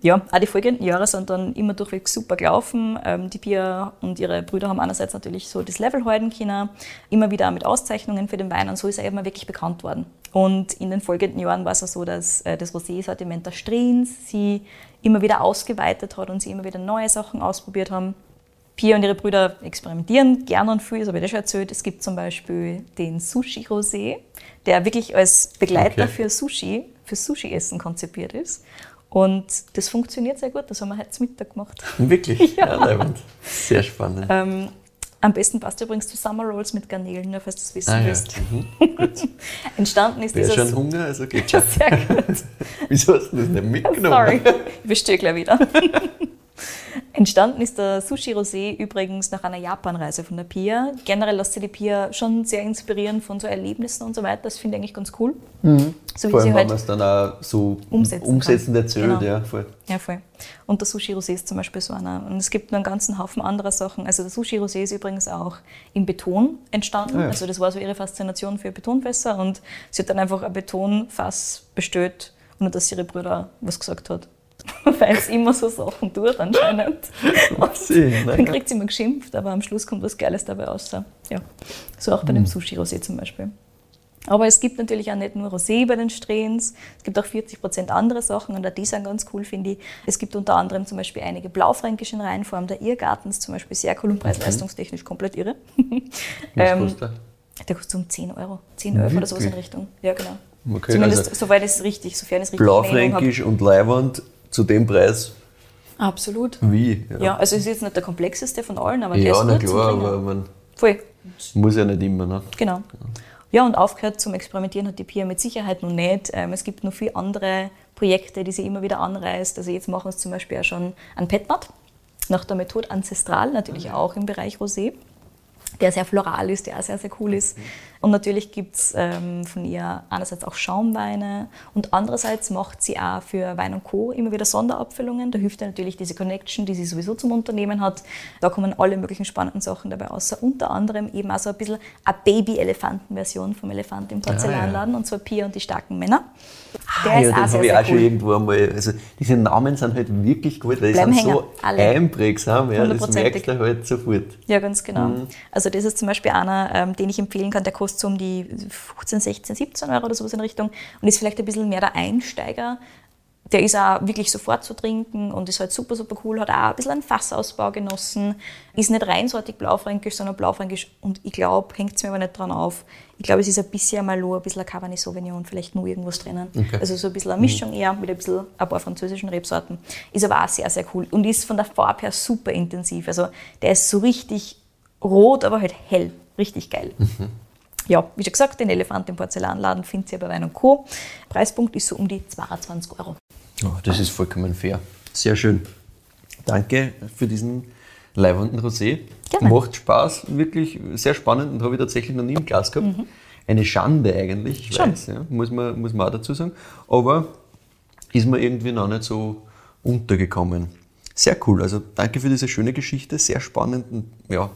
[0.00, 2.98] Ja, auch die folgenden Jahre sind dann immer durchweg super gelaufen.
[3.04, 6.68] Ähm, die Pia und ihre Brüder haben einerseits natürlich so das Level halten können,
[7.10, 9.82] immer wieder auch mit Auszeichnungen für den Wein und so ist er eben wirklich bekannt
[9.82, 10.06] worden.
[10.32, 14.28] Und in den folgenden Jahren war es auch so, dass äh, das Rosé-Sortiment der Strins
[14.28, 14.62] sie
[15.02, 18.14] immer wieder ausgeweitet hat und sie immer wieder neue Sachen ausprobiert haben.
[18.76, 21.70] Pia und ihre Brüder experimentieren gern und viel, das habe ich dir schon erzählt.
[21.70, 24.16] Es gibt zum Beispiel den Sushi Rosé,
[24.64, 26.08] der wirklich als Begleiter Okay.
[26.12, 28.64] für Sushi, für Sushi-Essen konzipiert ist.
[29.10, 31.82] Und das funktioniert sehr gut, das haben wir heute zum Mittag gemacht.
[31.98, 32.56] Wirklich?
[32.56, 32.90] Ja.
[32.90, 33.06] Ja.
[33.42, 34.26] Sehr spannend.
[34.30, 34.68] Ähm,
[35.22, 38.00] am besten passt übrigens zu Summer Rolls mit Garnelen, nur falls du es wissen Ah,
[38.00, 38.06] ja.
[38.06, 38.34] willst.
[38.50, 38.66] Mhm.
[38.96, 39.28] Gut.
[39.78, 40.56] Entstanden ist Wer dieses...
[40.68, 41.62] schon Hunger, also geht schon.
[41.66, 42.24] Sehr gut.
[42.88, 44.02] Wieso hast du das nicht mitgenommen?
[44.12, 44.40] Sorry,
[44.82, 45.58] ich bestehe gleich wieder.
[47.12, 50.92] Entstanden ist der Sushi Rosé übrigens nach einer Japanreise von der Pia.
[51.04, 54.42] Generell lässt sich die Pia schon sehr inspirieren von so Erlebnissen und so weiter.
[54.44, 55.34] Das finde ich eigentlich ganz cool.
[55.62, 55.94] So wie Mhm.
[56.16, 59.06] Vor allem, sie wenn halt man es dann auch so umsetzen umsetzend erzählt.
[59.06, 59.22] Genau.
[59.22, 59.66] Ja, voll.
[59.88, 60.20] Ja, voll.
[60.66, 62.24] Und der Sushi Rosé ist zum Beispiel so einer.
[62.26, 64.06] Und es gibt noch einen ganzen Haufen anderer Sachen.
[64.06, 65.56] Also der Sushi Rosé ist übrigens auch
[65.92, 67.16] im Beton entstanden.
[67.16, 67.28] Ah, ja.
[67.28, 69.38] Also das war so ihre Faszination für Betonfässer.
[69.38, 74.28] Und sie hat dann einfach ein Betonfass bestellt, ohne dass ihre Brüder was gesagt hat.
[74.84, 76.98] Weil es immer so Sachen tut anscheinend.
[77.74, 78.44] Sehen, dann ne?
[78.44, 80.90] kriegt sie immer geschimpft, aber am Schluss kommt was Geiles dabei raus.
[81.30, 81.38] Ja.
[81.98, 83.50] So auch bei dem Sushi Rosé zum Beispiel.
[84.26, 87.88] Aber es gibt natürlich auch nicht nur Rosé bei den Strähns, es gibt auch 40%
[87.88, 89.78] andere Sachen und auch die sind ganz cool, finde ich.
[90.06, 92.68] Es gibt unter anderem zum Beispiel einige blaufränkischen Reihenformen.
[92.68, 95.56] Der Irrgartens zum Beispiel sehr cool und preis-leistungstechnisch komplett irre.
[96.54, 97.12] Was Ähm, kostet der?
[97.68, 99.54] Der kostet um 10 Euro, 10 Euro oder sowas in?
[99.54, 99.88] Richtung.
[100.02, 100.36] Ja, genau.
[100.72, 102.64] Okay, Zumindest also soweit ist es richtig, sofern es richtig.
[102.64, 104.22] Blaufränkisch und Leiwand
[104.52, 105.32] zu dem Preis
[105.98, 106.58] Absolut.
[106.60, 107.06] wie?
[107.20, 107.36] Ja.
[107.36, 109.92] also es ist jetzt nicht der komplexeste von allen, aber ja, der ist na klar,
[109.92, 110.44] aber man
[110.76, 111.00] Voll.
[111.54, 112.26] muss ja nicht immer.
[112.26, 112.42] Ne?
[112.56, 112.82] Genau.
[113.50, 116.30] Ja, und aufgehört zum Experimentieren hat die Pia mit Sicherheit noch nicht.
[116.32, 119.58] Ähm, es gibt noch viele andere Projekte, die sie immer wieder anreißt.
[119.58, 121.68] Also jetzt machen sie zum Beispiel auch schon einen Petnat
[122.28, 124.94] nach der Methode Ancestral, natürlich auch im Bereich Rosé,
[125.80, 127.58] der sehr floral ist, der auch sehr, sehr cool ist.
[128.02, 133.22] Und natürlich gibt es ähm, von ihr einerseits auch Schaumweine und andererseits macht sie auch
[133.22, 134.10] für Wein und Co.
[134.12, 135.30] immer wieder Sonderabfüllungen.
[135.30, 138.02] Da hilft ihr natürlich diese Connection, die sie sowieso zum Unternehmen hat.
[138.40, 140.32] Da kommen alle möglichen spannenden Sachen dabei raus.
[140.40, 145.20] Unter anderem eben auch so ein bisschen eine Baby-Elefanten-Version vom Elefant im Porzellanladen und zwar
[145.20, 146.24] Pia und die starken Männer.
[147.04, 148.02] Der Ah, ist ja, sehr, habe ich auch schon cool.
[148.02, 148.72] irgendwo einmal.
[148.74, 151.82] Also diese Namen sind halt wirklich gut, weil die Bleiben sind so alle.
[151.82, 152.72] einprägsam.
[152.72, 154.24] Ja, das merkst du halt sofort.
[154.46, 155.08] Ja, ganz genau.
[155.08, 155.26] Mhm.
[155.50, 158.18] Also das ist zum Beispiel einer, ähm, den ich empfehlen kann, der kostet so um
[158.18, 160.70] die 15, 16, 17 Euro oder sowas in Richtung
[161.00, 162.78] und ist vielleicht ein bisschen mehr der Einsteiger.
[163.50, 166.54] Der ist auch wirklich sofort zu trinken und ist halt super, super cool, hat auch
[166.54, 168.36] ein bisschen einen Fassausbau genossen,
[168.74, 172.50] ist nicht reinsortig blaufränkisch, sondern blaufränkisch und ich glaube, hängt es mir aber nicht dran
[172.50, 172.84] auf,
[173.18, 176.18] ich glaube, es ist ein bisschen Malo, ein bisschen ein Cabernet Sauvignon, vielleicht nur irgendwas
[176.18, 176.48] drinnen.
[176.56, 176.78] Okay.
[176.80, 179.78] Also so ein bisschen eine Mischung eher mit ein bisschen ein paar französischen Rebsorten.
[180.12, 183.06] Ist aber auch sehr, sehr cool und ist von der Farbe her super intensiv.
[183.06, 183.28] Also
[183.60, 184.56] der ist so richtig
[185.04, 186.12] rot, aber halt hell.
[186.38, 186.92] Richtig geil.
[187.88, 190.84] Ja, wie schon gesagt, den Elefant im Porzellanladen findet ihr bei Wein und Co.
[191.28, 193.16] Preispunkt ist so um die 22 Euro.
[193.64, 194.80] Oh, das ist vollkommen fair.
[195.12, 195.62] Sehr schön.
[196.46, 197.64] Danke für diesen
[198.14, 199.00] leibenden Rosé.
[199.30, 199.48] Gerne.
[199.48, 202.94] Macht Spaß, wirklich sehr spannend und habe ich tatsächlich noch nie im Glas gehabt.
[203.46, 204.92] Eine Schande eigentlich, ich Schon.
[204.92, 206.52] weiß, ja, muss, man, muss man auch dazu sagen.
[206.88, 207.28] Aber
[208.12, 209.42] ist mir irgendwie noch nicht so
[209.82, 210.68] untergekommen.
[211.14, 211.62] Sehr cool.
[211.62, 213.86] Also danke für diese schöne Geschichte, sehr spannend.
[213.90, 214.50] Und ja,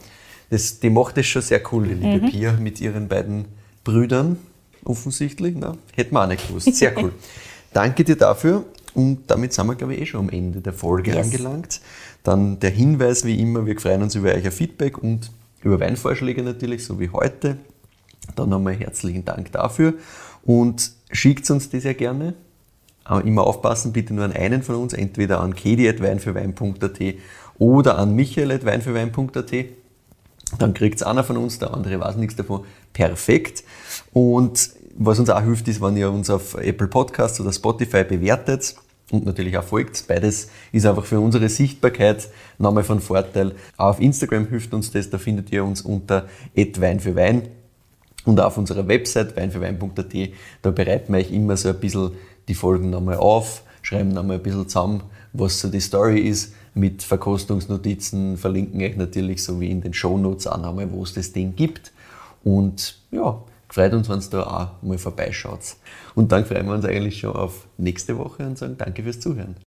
[0.51, 3.47] das, die macht es schon sehr cool, die liebe Pia, mit ihren beiden
[3.85, 4.39] Brüdern
[4.85, 5.55] offensichtlich.
[5.59, 6.75] Na, hätten wir auch nicht gewusst.
[6.75, 7.13] Sehr cool.
[7.73, 8.65] danke dir dafür.
[8.95, 11.27] Und damit sind wir, glaube ich, eh schon am Ende der Folge Yes.
[11.27, 11.81] angelangt.
[12.23, 15.31] Dann der Hinweis, wie immer, wir freuen uns über euer Feedback und
[15.63, 17.59] über Weinvorschläge natürlich, so wie heute.
[18.37, 19.95] Dann nochmal herzlichen Dank dafür.
[20.45, 22.35] Und schickt uns die sehr gerne.
[23.05, 27.01] Aber immer aufpassen, bitte nur an einen von uns, entweder an kedi.weinfürwein.at
[27.59, 29.53] oder an michael.weinfürwein.at.
[30.59, 32.65] Dann kriegt es einer von uns, der andere weiß nichts davon.
[32.93, 33.65] Perfekt.
[34.13, 38.77] Und was uns auch hilft, ist, wenn ihr uns auf Apple Podcasts oder Spotify bewertet
[39.11, 40.07] und natürlich auch folgt.
[40.09, 42.29] Beides ist einfach für unsere Sichtbarkeit
[42.59, 43.55] nochmal von Vorteil.
[43.77, 47.49] Auch auf Instagram hilft uns das, da findet ihr uns unter Wein für Wein.
[48.25, 50.15] Und auf unserer Website weinfürwein.at,
[50.63, 52.13] da bereiten wir euch immer so ein bisschen
[52.49, 57.03] die Folgen nochmal auf, schreiben nochmal ein bisschen zusammen, was so die Story ist, mit
[57.03, 61.57] Verkostungsnotizen, verlinken euch natürlich so wie in den Shownotes auch nochmal, wo es das Ding
[61.57, 61.91] gibt.
[62.45, 65.77] Und ja, freut uns, wenn ihr da auch mal vorbeischaut.
[66.15, 69.57] Und dann freuen wir uns eigentlich schon auf nächste Woche und sagen danke fürs Zuhören.